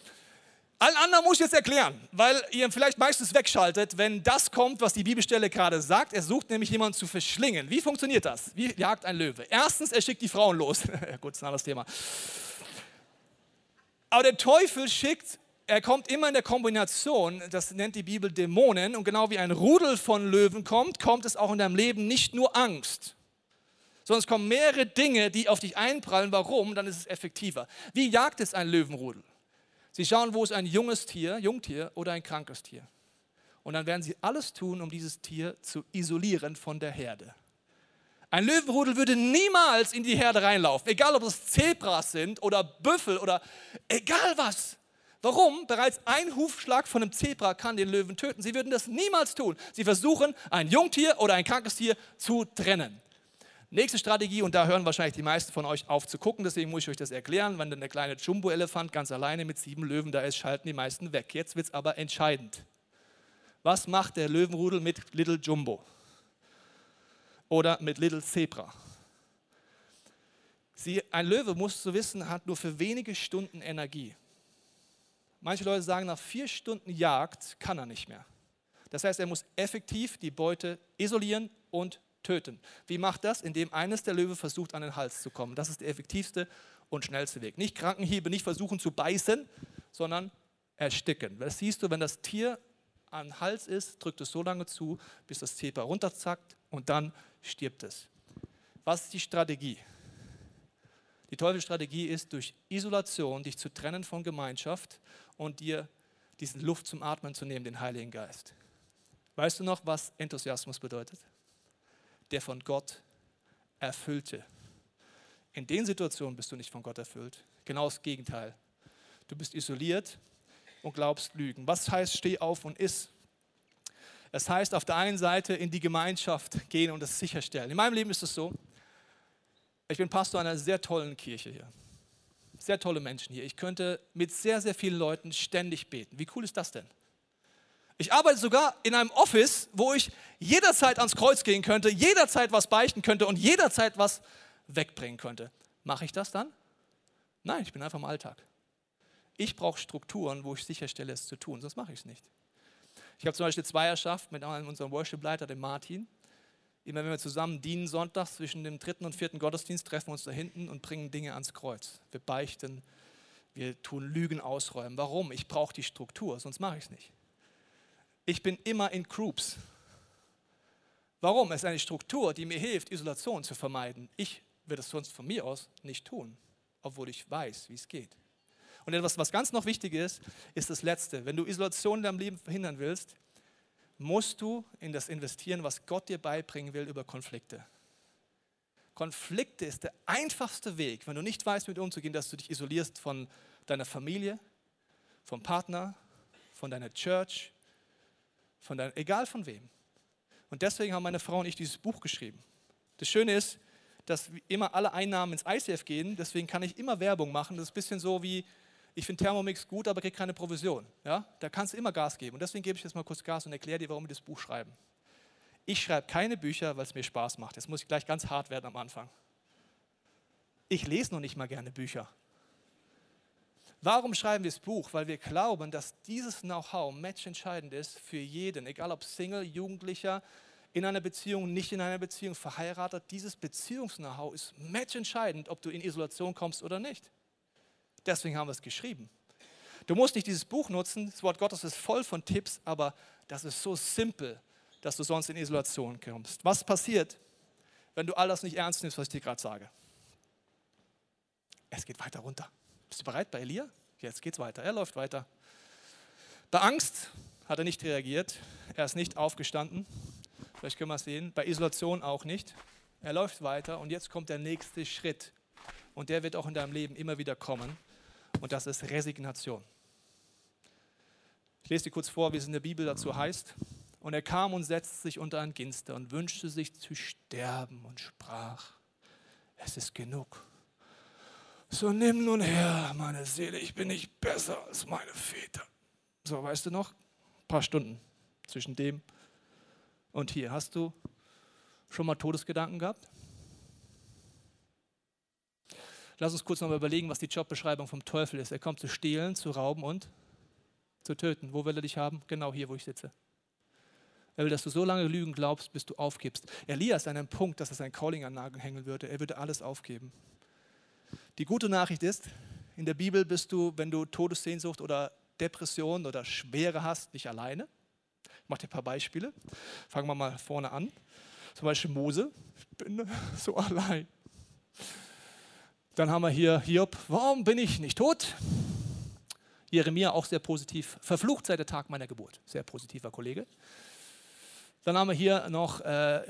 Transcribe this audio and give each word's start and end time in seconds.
Allen 0.78 0.96
anderen 0.96 1.24
muss 1.24 1.34
ich 1.34 1.40
jetzt 1.40 1.54
erklären, 1.54 1.98
weil 2.12 2.40
ihr 2.52 2.70
vielleicht 2.70 2.98
meistens 2.98 3.34
wegschaltet, 3.34 3.98
wenn 3.98 4.22
das 4.22 4.50
kommt, 4.50 4.80
was 4.80 4.92
die 4.92 5.02
Bibelstelle 5.02 5.50
gerade 5.50 5.80
sagt. 5.80 6.12
Er 6.12 6.22
sucht 6.22 6.50
nämlich 6.50 6.70
jemanden 6.70 6.96
zu 6.96 7.08
verschlingen. 7.08 7.68
Wie 7.68 7.80
funktioniert 7.80 8.26
das? 8.26 8.52
Wie 8.54 8.72
jagt 8.76 9.04
ein 9.04 9.16
Löwe? 9.16 9.44
Erstens, 9.48 9.90
er 9.90 10.02
schickt 10.02 10.22
die 10.22 10.28
Frauen 10.28 10.56
los. 10.58 10.82
Gut, 11.20 11.32
das 11.32 11.38
ist 11.38 11.42
ein 11.42 11.46
anderes 11.46 11.64
Thema. 11.64 11.84
Aber 14.10 14.22
der 14.22 14.36
Teufel 14.36 14.88
schickt, 14.88 15.38
er 15.68 15.82
kommt 15.82 16.10
immer 16.10 16.28
in 16.28 16.34
der 16.34 16.42
Kombination, 16.42 17.42
das 17.50 17.72
nennt 17.72 17.94
die 17.94 18.02
Bibel 18.02 18.32
Dämonen. 18.32 18.96
Und 18.96 19.04
genau 19.04 19.28
wie 19.28 19.38
ein 19.38 19.50
Rudel 19.50 19.98
von 19.98 20.30
Löwen 20.30 20.64
kommt, 20.64 20.98
kommt 20.98 21.26
es 21.26 21.36
auch 21.36 21.52
in 21.52 21.58
deinem 21.58 21.76
Leben 21.76 22.08
nicht 22.08 22.34
nur 22.34 22.56
Angst, 22.56 23.14
sondern 24.04 24.20
es 24.20 24.26
kommen 24.26 24.48
mehrere 24.48 24.86
Dinge, 24.86 25.30
die 25.30 25.46
auf 25.48 25.60
dich 25.60 25.76
einprallen. 25.76 26.32
Warum? 26.32 26.74
Dann 26.74 26.86
ist 26.86 26.96
es 26.96 27.06
effektiver. 27.06 27.68
Wie 27.92 28.08
jagt 28.08 28.40
es 28.40 28.54
ein 28.54 28.66
Löwenrudel? 28.66 29.22
Sie 29.92 30.06
schauen, 30.06 30.32
wo 30.32 30.42
ist 30.42 30.52
ein 30.52 30.64
junges 30.64 31.04
Tier, 31.04 31.38
Jungtier 31.38 31.92
oder 31.94 32.12
ein 32.12 32.22
krankes 32.22 32.62
Tier. 32.62 32.88
Und 33.62 33.74
dann 33.74 33.84
werden 33.84 34.02
sie 34.02 34.16
alles 34.22 34.54
tun, 34.54 34.80
um 34.80 34.88
dieses 34.88 35.20
Tier 35.20 35.60
zu 35.60 35.84
isolieren 35.92 36.56
von 36.56 36.80
der 36.80 36.92
Herde. 36.92 37.34
Ein 38.30 38.46
Löwenrudel 38.46 38.96
würde 38.96 39.16
niemals 39.16 39.92
in 39.92 40.02
die 40.02 40.16
Herde 40.16 40.42
reinlaufen, 40.42 40.88
egal 40.88 41.14
ob 41.14 41.24
es 41.24 41.44
Zebras 41.44 42.12
sind 42.12 42.42
oder 42.42 42.64
Büffel 42.64 43.18
oder 43.18 43.42
egal 43.86 44.32
was. 44.36 44.77
Warum? 45.20 45.66
Bereits 45.66 46.00
ein 46.04 46.36
Hufschlag 46.36 46.86
von 46.86 47.02
einem 47.02 47.12
Zebra 47.12 47.54
kann 47.54 47.76
den 47.76 47.88
Löwen 47.88 48.16
töten. 48.16 48.40
Sie 48.40 48.54
würden 48.54 48.70
das 48.70 48.86
niemals 48.86 49.34
tun. 49.34 49.56
Sie 49.72 49.82
versuchen, 49.82 50.34
ein 50.50 50.68
Jungtier 50.68 51.16
oder 51.18 51.34
ein 51.34 51.44
krankes 51.44 51.74
Tier 51.76 51.96
zu 52.16 52.44
trennen. 52.44 53.00
Nächste 53.70 53.98
Strategie, 53.98 54.40
und 54.40 54.54
da 54.54 54.66
hören 54.66 54.86
wahrscheinlich 54.86 55.16
die 55.16 55.22
meisten 55.22 55.52
von 55.52 55.66
euch 55.66 55.86
auf 55.90 56.06
zu 56.06 56.16
gucken, 56.16 56.42
deswegen 56.42 56.70
muss 56.70 56.84
ich 56.84 56.88
euch 56.88 56.96
das 56.96 57.10
erklären. 57.10 57.58
Wenn 57.58 57.68
dann 57.68 57.80
der 57.80 57.90
kleine 57.90 58.14
Jumbo-Elefant 58.14 58.92
ganz 58.92 59.12
alleine 59.12 59.44
mit 59.44 59.58
sieben 59.58 59.84
Löwen 59.84 60.10
da 60.10 60.22
ist, 60.22 60.36
schalten 60.36 60.66
die 60.66 60.72
meisten 60.72 61.12
weg. 61.12 61.34
Jetzt 61.34 61.54
wird 61.54 61.66
es 61.66 61.74
aber 61.74 61.98
entscheidend. 61.98 62.64
Was 63.62 63.86
macht 63.86 64.16
der 64.16 64.28
Löwenrudel 64.28 64.80
mit 64.80 65.12
Little 65.12 65.34
Jumbo? 65.34 65.84
Oder 67.50 67.76
mit 67.82 67.98
Little 67.98 68.22
Zebra? 68.22 68.72
Sie, 70.74 71.02
ein 71.12 71.26
Löwe, 71.26 71.54
musst 71.54 71.84
du 71.84 71.92
wissen, 71.92 72.28
hat 72.28 72.46
nur 72.46 72.56
für 72.56 72.78
wenige 72.78 73.14
Stunden 73.14 73.60
Energie. 73.60 74.14
Manche 75.40 75.64
Leute 75.64 75.82
sagen, 75.82 76.06
nach 76.06 76.18
vier 76.18 76.48
Stunden 76.48 76.90
Jagd 76.90 77.58
kann 77.60 77.78
er 77.78 77.86
nicht 77.86 78.08
mehr. 78.08 78.24
Das 78.90 79.04
heißt, 79.04 79.20
er 79.20 79.26
muss 79.26 79.44
effektiv 79.56 80.18
die 80.18 80.30
Beute 80.30 80.78
isolieren 80.96 81.50
und 81.70 82.00
töten. 82.22 82.58
Wie 82.86 82.98
macht 82.98 83.24
das? 83.24 83.42
Indem 83.42 83.72
eines 83.72 84.02
der 84.02 84.14
Löwe 84.14 84.34
versucht, 84.34 84.74
an 84.74 84.82
den 84.82 84.96
Hals 84.96 85.22
zu 85.22 85.30
kommen. 85.30 85.54
Das 85.54 85.68
ist 85.68 85.80
der 85.80 85.88
effektivste 85.88 86.48
und 86.88 87.04
schnellste 87.04 87.40
Weg. 87.40 87.58
Nicht 87.58 87.76
Krankenhiebe, 87.76 88.30
nicht 88.30 88.42
versuchen 88.42 88.80
zu 88.80 88.90
beißen, 88.90 89.48
sondern 89.92 90.30
ersticken. 90.76 91.38
Das 91.38 91.58
siehst 91.58 91.82
du, 91.82 91.90
wenn 91.90 92.00
das 92.00 92.20
Tier 92.20 92.58
an 93.10 93.28
den 93.28 93.40
Hals 93.40 93.66
ist, 93.66 93.98
drückt 93.98 94.20
es 94.20 94.30
so 94.30 94.42
lange 94.42 94.66
zu, 94.66 94.98
bis 95.26 95.38
das 95.38 95.56
Zebra 95.56 95.82
runterzackt 95.82 96.56
und 96.70 96.88
dann 96.88 97.12
stirbt 97.42 97.82
es. 97.82 98.08
Was 98.84 99.04
ist 99.04 99.12
die 99.12 99.20
Strategie? 99.20 99.78
Die 101.30 101.36
Teufelsstrategie 101.36 102.06
ist, 102.06 102.32
durch 102.32 102.54
Isolation 102.68 103.42
dich 103.42 103.58
zu 103.58 103.68
trennen 103.68 104.02
von 104.02 104.22
Gemeinschaft 104.22 105.00
und 105.38 105.60
dir 105.60 105.88
diesen 106.40 106.60
Luft 106.60 106.86
zum 106.86 107.02
Atmen 107.02 107.34
zu 107.34 107.46
nehmen, 107.46 107.64
den 107.64 107.80
Heiligen 107.80 108.10
Geist. 108.10 108.52
Weißt 109.36 109.60
du 109.60 109.64
noch, 109.64 109.80
was 109.86 110.12
Enthusiasmus 110.18 110.78
bedeutet? 110.78 111.18
der 112.30 112.40
von 112.40 112.60
Gott 112.60 113.02
erfüllte. 113.78 114.44
In 115.52 115.66
den 115.66 115.86
Situationen 115.86 116.36
bist 116.36 116.52
du 116.52 116.56
nicht 116.56 116.70
von 116.70 116.82
Gott 116.82 116.98
erfüllt. 116.98 117.44
Genau 117.64 117.86
das 117.86 118.02
Gegenteil. 118.02 118.54
Du 119.26 119.36
bist 119.36 119.54
isoliert 119.54 120.18
und 120.82 120.94
glaubst 120.94 121.34
Lügen. 121.34 121.66
Was 121.66 121.90
heißt, 121.90 122.16
steh 122.16 122.38
auf 122.38 122.64
und 122.64 122.78
iss? 122.78 123.08
Es 124.30 124.48
heißt 124.48 124.74
auf 124.74 124.84
der 124.84 124.96
einen 124.96 125.18
Seite 125.18 125.54
in 125.54 125.70
die 125.70 125.80
Gemeinschaft 125.80 126.68
gehen 126.68 126.90
und 126.90 127.00
das 127.00 127.18
sicherstellen. 127.18 127.70
In 127.70 127.76
meinem 127.76 127.94
Leben 127.94 128.10
ist 128.10 128.22
es 128.22 128.34
so, 128.34 128.52
ich 129.88 129.96
bin 129.96 130.08
Pastor 130.08 130.40
einer 130.40 130.56
sehr 130.56 130.80
tollen 130.80 131.16
Kirche 131.16 131.50
hier. 131.50 131.72
Sehr 132.68 132.78
tolle 132.78 133.00
Menschen 133.00 133.32
hier. 133.32 133.44
Ich 133.44 133.56
könnte 133.56 133.98
mit 134.12 134.30
sehr, 134.30 134.60
sehr 134.60 134.74
vielen 134.74 134.98
Leuten 134.98 135.32
ständig 135.32 135.88
beten. 135.88 136.18
Wie 136.18 136.26
cool 136.36 136.44
ist 136.44 136.54
das 136.58 136.70
denn? 136.70 136.84
Ich 137.96 138.12
arbeite 138.12 138.36
sogar 138.36 138.76
in 138.82 138.94
einem 138.94 139.08
Office, 139.12 139.70
wo 139.72 139.94
ich 139.94 140.12
jederzeit 140.38 140.98
ans 140.98 141.16
Kreuz 141.16 141.44
gehen 141.44 141.62
könnte, 141.62 141.88
jederzeit 141.88 142.52
was 142.52 142.66
beichten 142.66 143.00
könnte 143.00 143.26
und 143.26 143.38
jederzeit 143.38 143.96
was 143.96 144.20
wegbringen 144.66 145.16
könnte. 145.16 145.50
Mache 145.82 146.04
ich 146.04 146.12
das 146.12 146.30
dann? 146.30 146.52
Nein, 147.42 147.62
ich 147.62 147.72
bin 147.72 147.82
einfach 147.82 147.98
im 147.98 148.04
Alltag. 148.04 148.36
Ich 149.38 149.56
brauche 149.56 149.78
Strukturen, 149.80 150.44
wo 150.44 150.52
ich 150.52 150.62
sicherstelle, 150.62 151.14
es 151.14 151.26
zu 151.26 151.36
tun, 151.36 151.62
sonst 151.62 151.76
mache 151.76 151.94
ich 151.94 152.00
es 152.00 152.04
nicht. 152.04 152.26
Ich 153.18 153.24
habe 153.24 153.34
zum 153.34 153.46
Beispiel 153.46 153.64
Zweierschaft 153.64 154.30
mit 154.30 154.44
unserem 154.44 154.90
Worship-Leiter, 154.90 155.46
dem 155.46 155.60
Martin. 155.60 156.06
Immer 156.84 157.02
wenn 157.02 157.10
wir 157.10 157.18
zusammen 157.18 157.60
dienen 157.60 157.86
sonntags 157.86 158.36
zwischen 158.36 158.64
dem 158.64 158.78
dritten 158.78 159.04
und 159.04 159.14
vierten 159.14 159.38
Gottesdienst, 159.38 159.86
treffen 159.86 160.08
wir 160.08 160.12
uns 160.12 160.24
da 160.24 160.30
hinten 160.30 160.68
und 160.68 160.80
bringen 160.80 161.10
Dinge 161.10 161.34
ans 161.34 161.52
Kreuz. 161.52 162.00
Wir 162.10 162.20
beichten, 162.20 162.82
wir 163.54 163.80
tun 163.82 164.08
Lügen 164.12 164.40
ausräumen. 164.40 164.96
Warum? 164.96 165.32
Ich 165.32 165.48
brauche 165.48 165.74
die 165.74 165.82
Struktur, 165.82 166.40
sonst 166.40 166.60
mache 166.60 166.78
ich 166.78 166.84
es 166.84 166.90
nicht. 166.90 167.12
Ich 168.24 168.42
bin 168.42 168.56
immer 168.64 168.92
in 168.92 169.04
Groups. 169.04 169.56
Warum? 171.20 171.50
Es 171.52 171.62
ist 171.62 171.64
eine 171.64 171.78
Struktur, 171.78 172.32
die 172.32 172.46
mir 172.46 172.58
hilft, 172.58 172.90
Isolation 172.90 173.42
zu 173.42 173.54
vermeiden. 173.54 174.08
Ich 174.16 174.42
würde 174.66 174.80
es 174.80 174.88
sonst 174.88 175.12
von 175.12 175.26
mir 175.26 175.44
aus 175.44 175.68
nicht 175.82 176.04
tun, 176.04 176.36
obwohl 176.82 177.08
ich 177.08 177.28
weiß, 177.30 177.68
wie 177.68 177.74
es 177.74 177.88
geht. 177.88 178.16
Und 178.86 178.94
etwas, 178.94 179.18
was 179.18 179.32
ganz 179.32 179.52
noch 179.52 179.66
wichtig 179.66 179.92
ist, 179.92 180.20
ist 180.54 180.70
das 180.70 180.82
Letzte. 180.82 181.24
Wenn 181.24 181.36
du 181.36 181.44
Isolation 181.44 181.98
in 181.98 182.02
deinem 182.04 182.18
Leben 182.18 182.38
verhindern 182.38 182.78
willst, 182.78 183.16
musst 183.98 184.40
du 184.40 184.64
in 184.80 184.92
das 184.92 185.08
investieren, 185.08 185.62
was 185.62 185.84
Gott 185.84 186.08
dir 186.08 186.18
beibringen 186.18 186.72
will 186.72 186.88
über 186.88 187.04
Konflikte. 187.04 187.64
Konflikte 188.94 189.64
ist 189.64 189.84
der 189.84 189.92
einfachste 190.06 190.78
Weg, 190.78 191.06
wenn 191.06 191.14
du 191.14 191.22
nicht 191.22 191.44
weißt, 191.44 191.68
mit 191.68 191.78
umzugehen, 191.78 192.12
dass 192.12 192.30
du 192.30 192.36
dich 192.36 192.50
isolierst 192.50 192.98
von 192.98 193.28
deiner 193.66 193.84
Familie, 193.84 194.38
vom 195.24 195.42
Partner, 195.42 195.94
von 196.54 196.70
deiner 196.70 196.92
Church, 196.92 197.52
von 198.60 198.78
deinem, 198.78 198.92
egal 198.96 199.26
von 199.26 199.46
wem. 199.46 199.68
Und 200.50 200.62
deswegen 200.62 200.94
haben 200.94 201.02
meine 201.02 201.20
Frau 201.20 201.40
und 201.40 201.46
ich 201.46 201.54
dieses 201.54 201.78
Buch 201.78 202.00
geschrieben. 202.00 202.42
Das 202.96 203.08
Schöne 203.08 203.34
ist, 203.34 203.58
dass 204.06 204.30
immer 204.48 204.74
alle 204.74 204.92
Einnahmen 204.92 205.34
ins 205.34 205.44
ICF 205.46 205.84
gehen, 205.84 206.16
deswegen 206.16 206.46
kann 206.46 206.62
ich 206.62 206.78
immer 206.78 206.98
Werbung 206.98 207.30
machen. 207.30 207.56
Das 207.56 207.64
ist 207.64 207.70
ein 207.72 207.74
bisschen 207.74 208.00
so 208.00 208.22
wie, 208.22 208.44
ich 208.94 209.06
finde 209.06 209.22
Thermomix 209.22 209.66
gut, 209.66 209.86
aber 209.86 210.00
kriege 210.00 210.16
keine 210.16 210.34
Provision. 210.34 210.86
Ja? 211.04 211.24
Da 211.40 211.48
kannst 211.48 211.72
du 211.72 211.76
immer 211.76 211.92
Gas 211.92 212.18
geben. 212.18 212.34
Und 212.34 212.40
deswegen 212.40 212.62
gebe 212.62 212.76
ich 212.76 212.84
jetzt 212.84 212.94
mal 212.94 213.04
kurz 213.04 213.22
Gas 213.22 213.46
und 213.46 213.52
erkläre 213.52 213.78
dir, 213.78 213.88
warum 213.88 214.04
wir 214.04 214.08
das 214.08 214.20
Buch 214.20 214.38
schreiben. 214.38 214.72
Ich 215.66 215.82
schreibe 215.82 216.06
keine 216.06 216.36
Bücher, 216.36 216.76
weil 216.76 216.84
es 216.84 216.94
mir 216.94 217.02
Spaß 217.02 217.38
macht. 217.38 217.56
Jetzt 217.56 217.68
muss 217.68 217.82
ich 217.82 217.88
gleich 217.88 218.06
ganz 218.06 218.26
hart 218.26 218.50
werden 218.50 218.66
am 218.66 218.76
Anfang. 218.76 219.08
Ich 220.68 220.86
lese 220.86 221.14
noch 221.14 221.20
nicht 221.20 221.36
mal 221.36 221.46
gerne 221.46 221.70
Bücher. 221.70 222.08
Warum 223.80 224.14
schreiben 224.14 224.42
wir 224.42 224.50
das 224.50 224.58
Buch? 224.58 224.92
Weil 224.92 225.06
wir 225.06 225.18
glauben, 225.18 225.70
dass 225.70 226.00
dieses 226.02 226.40
Know-how 226.40 226.92
matchentscheidend 226.92 227.72
ist 227.72 228.00
für 228.00 228.18
jeden, 228.18 228.66
egal 228.66 228.90
ob 228.90 229.04
Single, 229.04 229.42
Jugendlicher, 229.42 230.22
in 230.72 230.84
einer 230.84 231.00
Beziehung, 231.00 231.52
nicht 231.52 231.72
in 231.72 231.80
einer 231.80 231.98
Beziehung, 231.98 232.34
verheiratet. 232.34 233.04
Dieses 233.10 233.36
Beziehungs-Know-how 233.36 234.34
ist 234.34 234.54
matchentscheidend, 234.58 235.48
ob 235.48 235.62
du 235.62 235.70
in 235.70 235.80
Isolation 235.80 236.34
kommst 236.34 236.62
oder 236.62 236.78
nicht. 236.78 237.10
Deswegen 238.08 238.38
haben 238.38 238.48
wir 238.48 238.52
es 238.52 238.62
geschrieben. 238.62 239.10
Du 239.86 239.94
musst 239.94 240.14
nicht 240.14 240.26
dieses 240.26 240.46
Buch 240.46 240.70
nutzen, 240.70 241.10
das 241.10 241.22
Wort 241.22 241.38
Gottes 241.38 241.62
ist 241.62 241.76
voll 241.76 242.02
von 242.02 242.24
Tipps, 242.24 242.58
aber 242.64 242.94
das 243.26 243.44
ist 243.44 243.62
so 243.62 243.76
simpel, 243.76 244.40
dass 244.80 244.96
du 244.96 245.02
sonst 245.02 245.28
in 245.28 245.36
Isolation 245.36 246.00
kommst. 246.00 246.42
Was 246.42 246.64
passiert, 246.64 247.18
wenn 247.94 248.06
du 248.06 248.14
all 248.14 248.28
das 248.28 248.42
nicht 248.42 248.56
ernst 248.56 248.82
nimmst, 248.82 248.96
was 248.96 249.04
ich 249.04 249.10
dir 249.10 249.20
gerade 249.20 249.40
sage? 249.40 249.68
Es 251.68 251.84
geht 251.84 252.00
weiter 252.00 252.20
runter. 252.20 252.50
Bist 252.88 253.02
du 253.02 253.04
bereit 253.04 253.30
bei 253.30 253.40
Elia? 253.40 253.68
Jetzt 254.00 254.22
geht's 254.22 254.38
weiter. 254.38 254.62
Er 254.62 254.72
läuft 254.72 254.96
weiter. 254.96 255.26
Bei 256.50 256.60
Angst 256.60 257.10
hat 257.46 257.58
er 257.58 257.64
nicht 257.64 257.84
reagiert. 257.84 258.38
Er 258.74 258.86
ist 258.86 258.96
nicht 258.96 259.18
aufgestanden. 259.18 259.84
Vielleicht 260.58 260.78
können 260.78 260.90
wir 260.90 260.94
es 260.94 261.04
sehen. 261.04 261.32
Bei 261.34 261.44
Isolation 261.46 262.02
auch 262.02 262.24
nicht. 262.24 262.54
Er 263.02 263.12
läuft 263.12 263.42
weiter 263.42 263.78
und 263.80 263.90
jetzt 263.90 264.08
kommt 264.08 264.30
der 264.30 264.38
nächste 264.38 264.86
Schritt. 264.86 265.32
Und 265.94 266.08
der 266.08 266.22
wird 266.22 266.36
auch 266.36 266.46
in 266.46 266.54
deinem 266.54 266.72
Leben 266.72 266.96
immer 266.96 267.18
wieder 267.18 267.36
kommen. 267.36 267.76
Und 268.40 268.52
das 268.52 268.66
ist 268.66 268.84
Resignation. 268.90 269.62
Ich 271.62 271.70
lese 271.70 271.84
dir 271.84 271.90
kurz 271.90 272.08
vor, 272.08 272.32
wie 272.32 272.36
es 272.36 272.46
in 272.46 272.52
der 272.52 272.60
Bibel 272.60 272.86
dazu 272.86 273.14
heißt. 273.14 273.54
Und 274.00 274.14
er 274.14 274.22
kam 274.22 274.54
und 274.54 274.64
setzte 274.64 274.96
sich 274.96 275.18
unter 275.18 275.40
ein 275.40 275.54
Ginster 275.54 275.94
und 275.94 276.12
wünschte 276.12 276.48
sich 276.48 276.74
zu 276.74 276.94
sterben 276.94 277.84
und 277.84 278.00
sprach, 278.00 278.72
es 279.56 279.76
ist 279.76 279.94
genug. 279.94 280.44
So 281.68 281.92
nimm 281.92 282.24
nun 282.24 282.40
her, 282.40 282.94
meine 282.96 283.26
Seele, 283.26 283.58
ich 283.58 283.74
bin 283.74 283.88
nicht 283.88 284.20
besser 284.20 284.64
als 284.66 284.86
meine 284.86 285.12
Väter. 285.12 285.62
So, 286.24 286.42
weißt 286.42 286.66
du 286.66 286.70
noch? 286.70 286.92
Ein 286.92 287.48
paar 287.48 287.62
Stunden 287.62 288.00
zwischen 288.46 288.74
dem 288.74 289.02
und 290.12 290.30
hier. 290.30 290.50
Hast 290.50 290.74
du 290.74 290.92
schon 291.90 292.06
mal 292.06 292.14
Todesgedanken 292.14 292.78
gehabt? 292.78 293.10
Lass 296.18 296.32
uns 296.32 296.44
kurz 296.44 296.60
noch 296.60 296.68
mal 296.68 296.76
überlegen, 296.76 297.08
was 297.08 297.20
die 297.20 297.26
Jobbeschreibung 297.26 297.86
vom 297.86 298.04
Teufel 298.04 298.40
ist. 298.40 298.50
Er 298.50 298.58
kommt 298.58 298.80
zu 298.80 298.88
stehlen, 298.88 299.36
zu 299.36 299.50
rauben 299.50 299.84
und 299.84 300.08
zu 301.04 301.14
töten. 301.14 301.52
Wo 301.52 301.64
will 301.64 301.76
er 301.76 301.82
dich 301.82 301.96
haben? 301.96 302.22
Genau 302.26 302.52
hier, 302.52 302.68
wo 302.68 302.74
ich 302.74 302.84
sitze. 302.84 303.12
Er 304.36 304.44
will, 304.44 304.50
dass 304.50 304.62
du 304.62 304.70
so 304.70 304.84
lange 304.84 305.04
Lügen 305.06 305.32
glaubst, 305.32 305.72
bis 305.72 305.86
du 305.86 305.94
aufgibst. 305.94 306.50
Elia 306.66 306.96
ist 306.96 307.08
an 307.08 307.16
einem 307.16 307.28
Punkt, 307.28 307.60
dass 307.60 307.70
er 307.70 307.76
sein 307.76 307.92
Calling 307.92 308.24
an 308.24 308.34
Nagel 308.34 308.60
hängen 308.60 308.84
würde. 308.84 309.08
Er 309.08 309.20
würde 309.20 309.38
alles 309.38 309.62
aufgeben. 309.62 310.12
Die 311.38 311.44
gute 311.44 311.68
Nachricht 311.68 312.02
ist, 312.02 312.24
in 312.76 312.84
der 312.84 312.94
Bibel 312.94 313.24
bist 313.24 313.52
du, 313.52 313.72
wenn 313.76 313.90
du 313.90 314.04
Todessehnsucht 314.04 314.80
oder 314.80 315.12
Depression 315.40 316.04
oder 316.04 316.24
Schwere 316.24 316.82
hast, 316.82 317.12
nicht 317.14 317.28
alleine. 317.28 317.68
Ich 318.42 318.48
mache 318.48 318.60
dir 318.60 318.66
ein 318.66 318.70
paar 318.70 318.82
Beispiele. 318.82 319.32
Fangen 319.88 320.08
wir 320.08 320.14
mal 320.14 320.36
vorne 320.38 320.72
an. 320.72 320.92
Zum 321.54 321.66
Beispiel 321.66 321.90
Mose. 321.90 322.30
Ich 322.56 322.66
bin 322.76 323.08
so 323.36 323.56
allein. 323.56 324.06
Dann 325.98 326.12
haben 326.12 326.22
wir 326.22 326.30
hier 326.30 326.60
Hiob. 326.60 326.96
Warum 327.08 327.42
bin 327.42 327.58
ich 327.58 327.80
nicht 327.80 327.98
tot? 327.98 328.36
Jeremia 329.72 330.12
auch 330.12 330.26
sehr 330.26 330.38
positiv. 330.38 330.96
Verflucht 331.00 331.46
seit 331.46 331.58
der 331.58 331.66
Tag 331.66 331.90
meiner 331.90 332.06
Geburt. 332.06 332.38
Sehr 332.46 332.62
positiver 332.62 333.10
Kollege. 333.10 333.48
Dann 334.84 334.96
haben 334.96 335.08
wir 335.08 335.14
hier 335.14 335.48
noch 335.50 335.80
äh, 335.80 336.22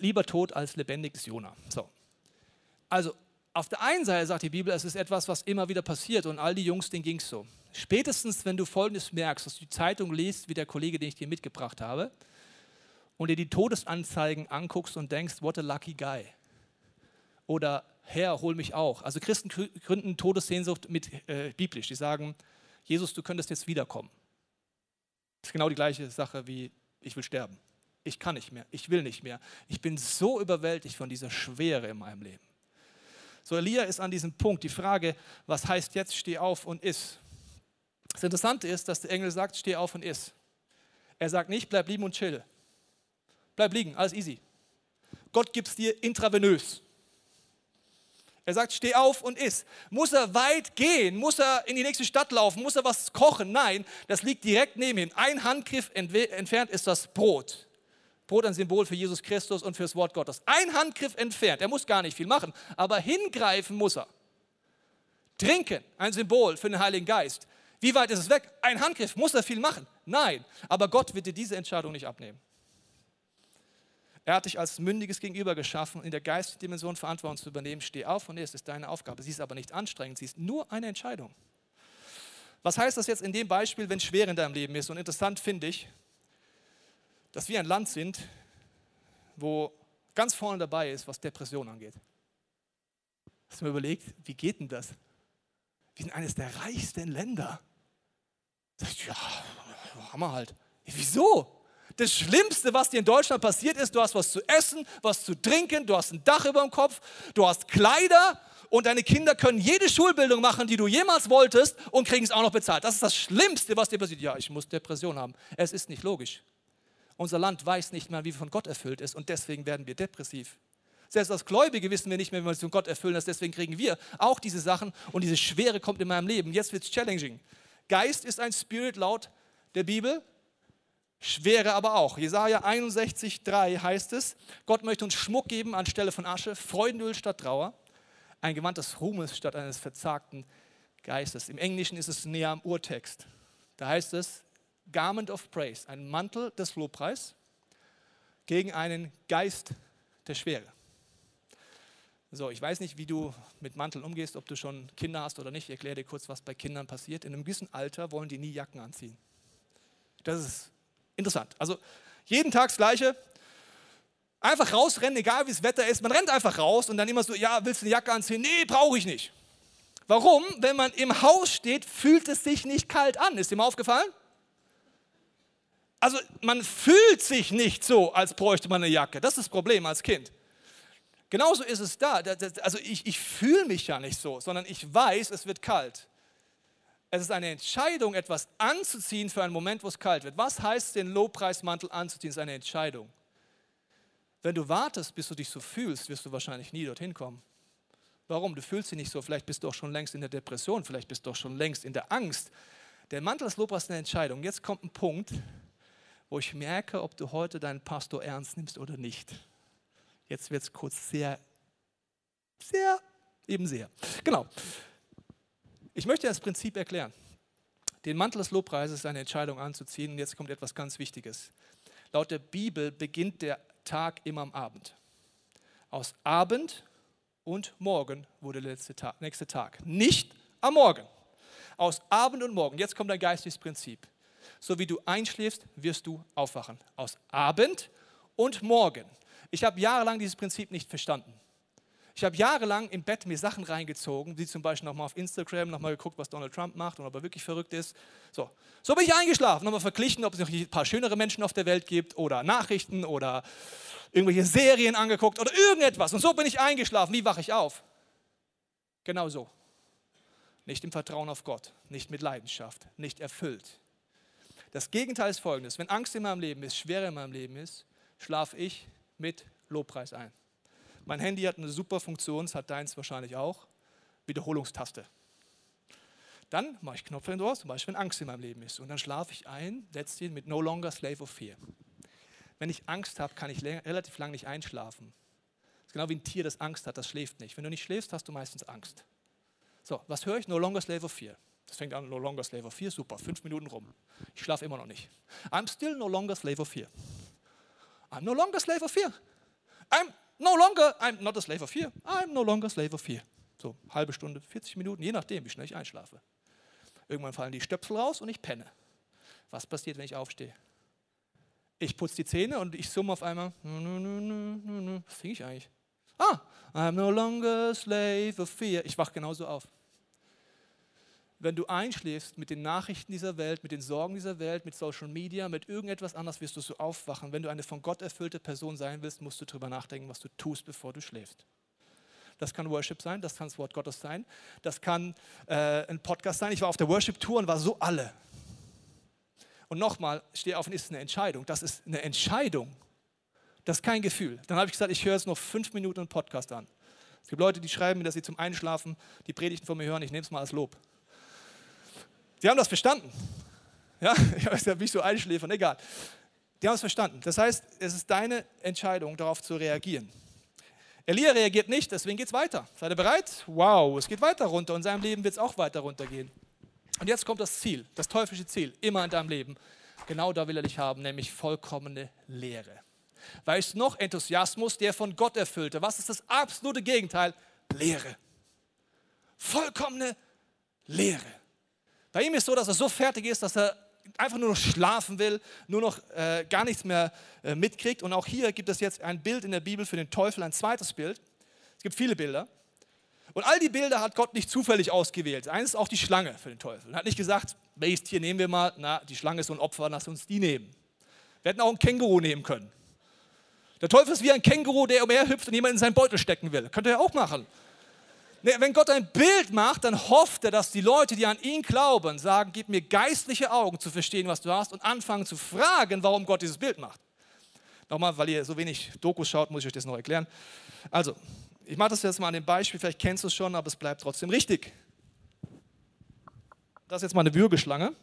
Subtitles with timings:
[0.00, 1.54] lieber tot als lebendig ist Jona.
[1.68, 1.88] So.
[2.88, 3.14] Also
[3.52, 6.40] auf der einen Seite sagt die Bibel, es ist etwas, was immer wieder passiert und
[6.40, 7.46] all die Jungs, denen ging es so.
[7.72, 11.14] Spätestens, wenn du Folgendes merkst, dass du die Zeitung liest, wie der Kollege, den ich
[11.14, 12.10] dir mitgebracht habe,
[13.16, 16.24] und dir die Todesanzeigen anguckst und denkst, what a lucky guy.
[17.46, 19.02] Oder Herr, hol mich auch.
[19.02, 21.88] Also Christen gründen Todessehnsucht mit äh, biblisch.
[21.88, 22.34] Die sagen,
[22.84, 24.10] Jesus, du könntest jetzt wiederkommen.
[25.40, 27.58] Das ist genau die gleiche Sache wie ich will sterben.
[28.02, 29.40] Ich kann nicht mehr, ich will nicht mehr.
[29.68, 32.46] Ich bin so überwältigt von dieser Schwere in meinem Leben.
[33.42, 34.62] So, Elia ist an diesem Punkt.
[34.62, 37.18] Die Frage, was heißt jetzt, steh auf und iss?
[38.12, 40.32] Das Interessante ist, dass der Engel sagt, steh auf und iss.
[41.18, 42.44] Er sagt nicht, bleib liegen und chill.
[43.56, 44.40] Bleib liegen, alles easy.
[45.32, 46.83] Gott gibt es dir intravenös.
[48.46, 49.64] Er sagt, steh auf und iss.
[49.90, 51.16] Muss er weit gehen?
[51.16, 52.62] Muss er in die nächste Stadt laufen?
[52.62, 53.52] Muss er was kochen?
[53.52, 55.10] Nein, das liegt direkt neben ihm.
[55.14, 57.66] Ein Handgriff entfernt ist das Brot.
[58.26, 60.42] Brot ein Symbol für Jesus Christus und fürs Wort Gottes.
[60.44, 61.62] Ein Handgriff entfernt.
[61.62, 64.06] Er muss gar nicht viel machen, aber hingreifen muss er.
[65.38, 67.46] Trinken, ein Symbol für den Heiligen Geist.
[67.80, 68.50] Wie weit ist es weg?
[68.62, 69.16] Ein Handgriff.
[69.16, 69.86] Muss er viel machen?
[70.04, 70.44] Nein.
[70.68, 72.40] Aber Gott wird dir diese Entscheidung nicht abnehmen.
[74.24, 77.82] Er hat dich als mündiges Gegenüber geschaffen, in der geistigen Dimension Verantwortung zu übernehmen.
[77.82, 79.22] Steh auf und es ist deine Aufgabe.
[79.22, 81.34] Sie ist aber nicht anstrengend, sie ist nur eine Entscheidung.
[82.62, 84.88] Was heißt das jetzt in dem Beispiel, wenn es schwer in deinem Leben ist?
[84.88, 85.86] Und interessant finde ich,
[87.32, 88.18] dass wir ein Land sind,
[89.36, 89.70] wo
[90.14, 91.94] ganz vorne dabei ist, was Depression angeht.
[93.50, 94.88] Hast du mir überlegt, wie geht denn das?
[95.96, 97.60] Wir sind eines der reichsten Länder.
[99.06, 99.14] Ja,
[100.12, 100.54] haben wir halt.
[100.86, 101.53] Wieso?
[101.96, 105.34] Das Schlimmste, was dir in Deutschland passiert ist, du hast was zu essen, was zu
[105.34, 107.00] trinken, du hast ein Dach über dem Kopf,
[107.34, 112.08] du hast Kleider und deine Kinder können jede Schulbildung machen, die du jemals wolltest und
[112.08, 112.82] kriegen es auch noch bezahlt.
[112.82, 114.20] Das ist das Schlimmste, was dir passiert.
[114.20, 115.34] Ja, ich muss Depression haben.
[115.56, 116.42] Es ist nicht logisch.
[117.16, 120.56] Unser Land weiß nicht mehr, wie von Gott erfüllt ist und deswegen werden wir depressiv.
[121.08, 123.28] Selbst als Gläubige wissen wir nicht mehr, wie wir uns von Gott erfüllen, ist.
[123.28, 126.52] deswegen kriegen wir auch diese Sachen und diese Schwere kommt in meinem Leben.
[126.52, 127.38] Jetzt wird es challenging.
[127.88, 129.30] Geist ist ein Spirit laut
[129.76, 130.22] der Bibel,
[131.26, 132.18] Schwere aber auch.
[132.18, 137.72] Jesaja 61,3 heißt es: Gott möchte uns Schmuck geben anstelle von Asche, Freudenöl statt Trauer,
[138.42, 140.44] ein Gewand des Ruhmes statt eines verzagten
[141.02, 141.48] Geistes.
[141.48, 143.26] Im Englischen ist es näher am Urtext.
[143.78, 144.44] Da heißt es:
[144.92, 147.34] Garment of Praise, ein Mantel des Lobpreis
[148.44, 149.70] gegen einen Geist
[150.26, 150.70] der Schwere.
[152.32, 155.50] So, ich weiß nicht, wie du mit Manteln umgehst, ob du schon Kinder hast oder
[155.50, 155.64] nicht.
[155.64, 157.24] Ich erkläre dir kurz, was bei Kindern passiert.
[157.24, 159.16] In einem gewissen Alter wollen die nie Jacken anziehen.
[160.22, 160.73] Das ist
[161.16, 161.54] Interessant.
[161.58, 161.78] Also
[162.26, 163.16] jeden Tag das Gleiche.
[164.40, 166.02] Einfach rausrennen, egal wie das Wetter ist.
[166.02, 168.42] Man rennt einfach raus und dann immer so, ja, willst du eine Jacke anziehen?
[168.42, 169.32] Nee, brauche ich nicht.
[170.06, 170.44] Warum?
[170.58, 173.38] Wenn man im Haus steht, fühlt es sich nicht kalt an.
[173.38, 174.10] Ist dir mal aufgefallen?
[175.98, 179.22] Also man fühlt sich nicht so, als bräuchte man eine Jacke.
[179.22, 180.30] Das ist das Problem als Kind.
[181.30, 182.22] Genauso ist es da.
[182.60, 186.06] Also ich, ich fühle mich ja nicht so, sondern ich weiß, es wird kalt.
[187.14, 190.36] Es ist eine Entscheidung, etwas anzuziehen für einen Moment, wo es kalt wird.
[190.36, 192.30] Was heißt, den Lobpreismantel anzuziehen?
[192.30, 193.08] Das ist eine Entscheidung.
[194.42, 197.40] Wenn du wartest, bis du dich so fühlst, wirst du wahrscheinlich nie dorthin kommen.
[198.26, 198.56] Warum?
[198.56, 199.22] Du fühlst dich nicht so.
[199.22, 201.84] Vielleicht bist du auch schon längst in der Depression, vielleicht bist du auch schon längst
[201.84, 202.50] in der Angst.
[203.12, 204.42] Der Mantel des Lobpreis ist eine Entscheidung.
[204.42, 205.34] Jetzt kommt ein Punkt,
[206.30, 209.32] wo ich merke, ob du heute deinen Pastor ernst nimmst oder nicht.
[210.28, 211.38] Jetzt wird es kurz sehr,
[212.58, 212.98] sehr,
[213.46, 213.88] eben sehr.
[214.24, 214.48] Genau.
[215.96, 217.12] Ich möchte das Prinzip erklären.
[218.04, 220.12] Den Mantel des Lobpreises ist eine Entscheidung anzuziehen.
[220.12, 221.50] Und jetzt kommt etwas ganz Wichtiges.
[222.12, 224.96] Laut der Bibel beginnt der Tag immer am Abend.
[225.90, 226.84] Aus Abend
[227.44, 229.86] und Morgen wurde der letzte Tag, nächste Tag.
[229.86, 231.06] Nicht am Morgen.
[231.76, 232.76] Aus Abend und Morgen.
[232.76, 234.08] Jetzt kommt ein geistiges Prinzip.
[234.58, 236.76] So wie du einschläfst, wirst du aufwachen.
[236.96, 237.88] Aus Abend
[238.34, 239.04] und Morgen.
[239.52, 241.32] Ich habe jahrelang dieses Prinzip nicht verstanden.
[242.16, 245.96] Ich habe jahrelang im Bett mir Sachen reingezogen, wie zum Beispiel nochmal auf Instagram, nochmal
[245.96, 247.96] geguckt, was Donald Trump macht und ob er wirklich verrückt ist.
[248.30, 248.48] So,
[248.82, 251.66] so bin ich eingeschlafen, nochmal verglichen, ob es noch ein paar schönere Menschen auf der
[251.66, 253.42] Welt gibt oder Nachrichten oder
[254.12, 256.14] irgendwelche Serien angeguckt oder irgendetwas.
[256.14, 257.12] Und so bin ich eingeschlafen.
[257.12, 257.82] Wie wache ich auf?
[259.02, 259.50] Genau so.
[260.66, 263.80] Nicht im Vertrauen auf Gott, nicht mit Leidenschaft, nicht erfüllt.
[264.70, 267.84] Das Gegenteil ist folgendes: Wenn Angst in meinem Leben ist, Schwere in meinem Leben ist,
[268.18, 268.86] schlafe ich
[269.18, 270.32] mit Lobpreis ein.
[271.04, 273.66] Mein Handy hat eine super Funktion, das hat deins wahrscheinlich auch.
[274.26, 275.04] Wiederholungstaste.
[276.50, 278.80] Dann mache ich Knopf draus, zum Beispiel, wenn Angst in meinem Leben ist.
[278.80, 281.56] Und dann schlafe ich ein, letztlich mit No Longer Slave of Fear.
[282.58, 285.12] Wenn ich Angst habe, kann ich relativ lang nicht einschlafen.
[285.78, 287.56] Das ist genau wie ein Tier, das Angst hat, das schläft nicht.
[287.56, 289.04] Wenn du nicht schläfst, hast du meistens Angst.
[289.82, 290.48] So, was höre ich?
[290.48, 291.36] No Longer Slave of Fear.
[291.66, 293.92] Das fängt an, No Longer Slave of Fear, super, fünf Minuten rum.
[294.34, 295.10] Ich schlafe immer noch nicht.
[295.50, 296.88] I'm still no longer slave of fear.
[298.10, 299.12] I'm no longer slave of fear.
[299.90, 301.92] I'm no longer, I'm not a slave of fear.
[302.04, 303.22] I'm no longer slave of fear.
[303.60, 306.20] So, halbe Stunde, 40 Minuten, je nachdem, wie schnell ich einschlafe.
[307.08, 308.66] Irgendwann fallen die Stöpsel raus und ich penne.
[309.50, 310.54] Was passiert, wenn ich aufstehe?
[311.78, 313.52] Ich putze die Zähne und ich summe auf einmal.
[313.62, 315.68] Was singe ich eigentlich?
[316.18, 316.40] Ah,
[316.72, 318.84] I'm no longer a slave of fear.
[318.84, 319.68] Ich wache genauso auf
[321.44, 325.08] wenn du einschläfst mit den Nachrichten dieser Welt, mit den Sorgen dieser Welt, mit Social
[325.08, 327.32] Media, mit irgendetwas anderes, wirst du so aufwachen.
[327.32, 330.28] Wenn du eine von Gott erfüllte Person sein willst, musst du darüber nachdenken, was du
[330.38, 331.44] tust, bevor du schläfst.
[332.38, 334.24] Das kann Worship sein, das kann das Wort Gottes sein,
[334.62, 335.14] das kann
[335.46, 336.50] äh, ein Podcast sein.
[336.50, 338.12] Ich war auf der Worship-Tour und war so alle.
[339.68, 341.44] Und nochmal, steh auf und ist eine Entscheidung.
[341.44, 342.74] Das ist eine Entscheidung.
[343.66, 344.40] Das ist kein Gefühl.
[344.46, 346.66] Dann habe ich gesagt, ich höre jetzt noch fünf Minuten einen Podcast an.
[347.22, 350.02] Es gibt Leute, die schreiben mir, dass sie zum Einschlafen die Predigten von mir hören.
[350.02, 350.76] Ich nehme es mal als Lob.
[352.44, 353.10] Die haben das verstanden.
[354.02, 355.78] Ja, ich weiß ja, wie ich so einschläfern, egal.
[356.60, 357.18] Die haben es verstanden.
[357.24, 360.10] Das heißt, es ist deine Entscheidung, darauf zu reagieren.
[361.06, 362.68] Elia reagiert nicht, deswegen geht es weiter.
[362.78, 363.44] Seid ihr bereit?
[363.46, 366.30] Wow, es geht weiter runter und in seinem Leben wird es auch weiter runtergehen.
[367.00, 369.56] Und jetzt kommt das Ziel, das teuflische Ziel, immer in deinem Leben.
[370.06, 372.80] Genau da will er dich haben, nämlich vollkommene Leere.
[373.46, 375.80] Weißt du noch, Enthusiasmus, der von Gott erfüllte.
[375.80, 377.32] Was ist das absolute Gegenteil?
[377.72, 378.16] Leere.
[379.38, 380.14] Vollkommene
[380.86, 381.43] Leere.
[382.14, 383.76] Bei ihm ist so, dass er so fertig ist, dass er
[384.16, 388.04] einfach nur noch schlafen will, nur noch äh, gar nichts mehr äh, mitkriegt.
[388.04, 390.52] Und auch hier gibt es jetzt ein Bild in der Bibel für den Teufel, ein
[390.52, 391.20] zweites Bild.
[391.76, 392.46] Es gibt viele Bilder.
[393.32, 395.48] Und all die Bilder hat Gott nicht zufällig ausgewählt.
[395.48, 396.92] Eines ist auch die Schlange für den Teufel.
[396.92, 398.72] Er hat nicht gesagt, welches Tier nehmen wir mal?
[398.76, 400.70] Na, die Schlange ist so ein Opfer, lass uns die nehmen.
[401.42, 402.70] Wir hätten auch ein Känguru nehmen können.
[403.80, 406.68] Der Teufel ist wie ein Känguru, der umherhüpft und jemand in seinen Beutel stecken will.
[406.68, 407.44] Könnte er auch machen.
[408.44, 412.18] Wenn Gott ein Bild macht, dann hofft er, dass die Leute, die an ihn glauben,
[412.18, 416.26] sagen, gib mir geistliche Augen zu verstehen, was du hast und anfangen zu fragen, warum
[416.26, 417.00] Gott dieses Bild macht.
[417.88, 420.26] Nochmal, weil ihr so wenig Dokus schaut, muss ich euch das noch erklären.
[420.90, 421.16] Also,
[421.64, 423.76] ich mache das jetzt mal an dem Beispiel, vielleicht kennst du es schon, aber es
[423.76, 424.74] bleibt trotzdem richtig.
[426.86, 427.94] Das ist jetzt mal eine Würgeschlange.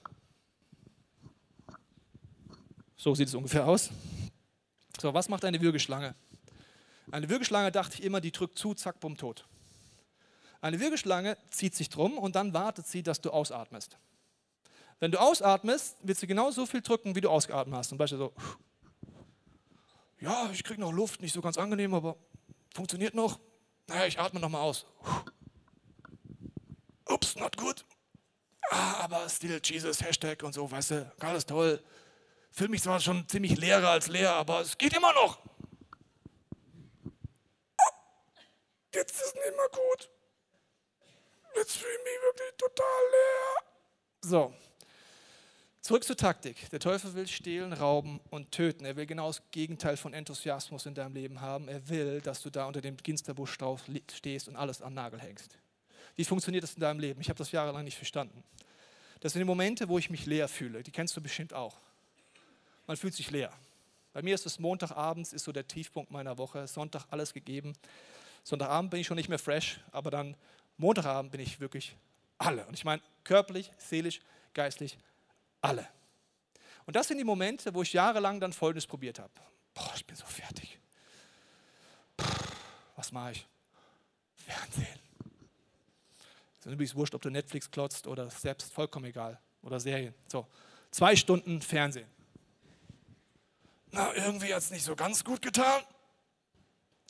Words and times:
So 2.98 3.14
sieht 3.14 3.28
es 3.28 3.36
ungefähr 3.36 3.68
aus. 3.68 3.92
So, 5.00 5.14
was 5.14 5.30
macht 5.30 5.46
eine 5.46 5.62
Würgeschlange? 5.62 6.16
Eine 7.12 7.30
Würgeschlange 7.30 7.72
dachte 7.72 8.00
ich 8.00 8.04
immer, 8.04 8.22
die 8.22 8.32
drückt 8.32 8.58
zu, 8.58 8.74
zack, 8.74 9.00
bumm, 9.00 9.18
tot. 9.18 9.46
Eine 10.62 10.80
Würgeschlange 10.80 11.38
zieht 11.50 11.76
sich 11.76 11.90
drum 11.90 12.18
und 12.18 12.36
dann 12.36 12.54
wartet 12.54 12.86
sie, 12.86 13.02
dass 13.02 13.20
du 13.20 13.32
ausatmest. 13.32 13.98
Wenn 15.00 15.12
du 15.12 15.20
ausatmest, 15.20 15.98
wird 16.04 16.20
sie 16.20 16.28
genau 16.28 16.52
so 16.52 16.68
viel 16.68 16.82
drücken, 16.82 17.16
wie 17.16 17.22
du 17.22 17.30
ausgeatmet 17.30 17.76
hast. 17.76 17.90
Zum 17.90 17.98
Beispiel 17.98 18.20
so, 18.20 18.34
ja, 20.20 20.52
ich 20.54 20.64
kriege 20.64 20.80
noch 20.80 20.92
Luft, 20.92 21.22
nicht 21.22 21.34
so 21.34 21.42
ganz 21.42 21.58
angenehm, 21.58 21.96
aber 21.96 22.16
funktioniert 22.76 23.16
noch. 23.16 23.40
Naja, 23.88 24.06
ich 24.06 24.20
atme 24.20 24.40
nochmal 24.40 24.62
aus. 24.62 24.86
Ups, 27.10 27.36
not 27.36 27.58
good. 27.58 27.84
Ah, 28.70 29.00
aber 29.00 29.28
still 29.28 29.60
Jesus, 29.64 30.02
Hashtag 30.02 30.44
und 30.44 30.54
so, 30.54 30.70
weißt 30.70 30.92
du, 30.92 31.12
alles 31.20 31.48
toll. 31.48 31.84
Fühle 32.52 32.70
mich 32.70 32.84
zwar 32.84 33.00
schon 33.00 33.28
ziemlich 33.28 33.58
leerer 33.58 33.90
als 33.90 34.08
leer, 34.08 34.34
aber 34.36 34.62
es 34.62 34.78
geht 34.78 34.96
immer 34.96 35.12
noch. 35.14 35.40
Jetzt 38.94 39.16
ist 39.16 39.26
es 39.26 39.34
nicht 39.34 39.56
mehr 39.56 39.70
gut. 39.72 40.10
Jetzt 41.56 41.78
fühle 41.78 41.92
ich 41.92 42.04
mich 42.04 42.22
wirklich 42.24 42.58
total 42.58 43.02
leer. 43.12 43.72
So, 44.22 44.54
zurück 45.82 46.04
zur 46.04 46.18
Taktik. 46.18 46.70
Der 46.70 46.80
Teufel 46.80 47.14
will 47.14 47.28
stehlen, 47.28 47.74
rauben 47.74 48.20
und 48.30 48.52
töten. 48.52 48.86
Er 48.86 48.96
will 48.96 49.06
genau 49.06 49.28
das 49.28 49.42
Gegenteil 49.52 49.98
von 49.98 50.14
Enthusiasmus 50.14 50.86
in 50.86 50.94
deinem 50.94 51.14
Leben 51.14 51.42
haben. 51.42 51.68
Er 51.68 51.90
will, 51.90 52.22
dass 52.22 52.42
du 52.42 52.50
da 52.50 52.66
unter 52.66 52.82
dem 52.82 52.98
Ginsterbusch 52.98 53.58
drauf 53.58 53.84
stehst 54.14 54.48
und 54.48 54.56
alles 54.56 54.82
an 54.82 54.94
Nagel 54.94 55.20
hängst. 55.20 55.58
Wie 56.16 56.26
funktioniert 56.26 56.64
das 56.64 56.74
in 56.74 56.82
deinem 56.82 57.00
Leben? 57.00 57.22
Ich 57.22 57.30
habe 57.30 57.38
das 57.38 57.52
jahrelang 57.52 57.84
nicht 57.84 57.98
verstanden. 57.98 58.44
Das 59.22 59.34
sind 59.34 59.40
die 59.40 59.46
Momente, 59.46 59.88
wo 59.88 59.98
ich 59.98 60.10
mich 60.10 60.26
leer 60.26 60.48
fühle. 60.48 60.84
Die 60.84 60.92
kennst 60.92 61.16
du 61.16 61.22
bestimmt 61.22 61.54
auch. 61.54 61.78
Man 62.88 62.98
fühlt 62.98 63.14
sich 63.14 63.30
leer. 63.32 63.54
Bei 64.14 64.22
mir 64.22 64.36
ist 64.36 64.46
es 64.46 64.60
Montagabends, 64.60 65.32
ist 65.32 65.46
so 65.46 65.52
der 65.52 65.68
Tiefpunkt 65.68 66.12
meiner 66.12 66.38
Woche. 66.38 66.68
Sonntag 66.68 67.06
alles 67.12 67.34
gegeben. 67.34 67.74
Sonntagabend 68.44 68.92
bin 68.92 69.00
ich 69.00 69.08
schon 69.08 69.16
nicht 69.16 69.30
mehr 69.30 69.40
fresh, 69.40 69.80
aber 69.92 70.12
dann 70.12 70.36
Montagabend 70.82 71.32
bin 71.32 71.42
ich 71.42 71.60
wirklich 71.60 71.96
alle. 72.40 72.66
Und 72.66 72.74
ich 72.74 72.84
meine 72.84 73.02
körperlich, 73.24 73.72
seelisch, 73.78 74.20
geistlich, 74.54 74.98
alle. 75.62 75.88
Und 76.86 76.96
das 76.96 77.08
sind 77.08 77.20
die 77.20 77.24
Momente, 77.24 77.74
wo 77.74 77.84
ich 77.84 77.94
jahrelang 77.94 78.40
dann 78.40 78.52
Folgendes 78.52 78.88
probiert 78.88 79.20
habe. 79.20 79.32
Boah, 79.76 79.92
ich 79.96 80.06
bin 80.06 80.16
so 80.16 80.26
fertig. 80.26 80.80
Was 82.96 83.12
mache 83.12 83.34
ich? 83.34 83.48
Fernsehen. 84.36 85.00
Es 86.60 86.66
ist 86.66 86.74
übrigens 86.74 86.96
wurscht, 86.96 87.14
ob 87.14 87.22
du 87.22 87.30
Netflix 87.30 87.70
klotzt 87.70 88.08
oder 88.08 88.30
selbst, 88.32 88.74
vollkommen 88.74 89.06
egal. 89.06 89.40
Oder 89.62 89.80
Serien. 89.80 90.16
So, 90.28 90.48
zwei 90.90 91.16
Stunden 91.16 91.62
Fernsehen. 91.62 92.08
Na, 93.92 94.14
irgendwie 94.16 94.52
hat 94.52 94.64
es 94.64 94.72
nicht 94.72 94.84
so 94.84 94.96
ganz 94.96 95.24
gut 95.24 95.44
getan. 95.44 95.84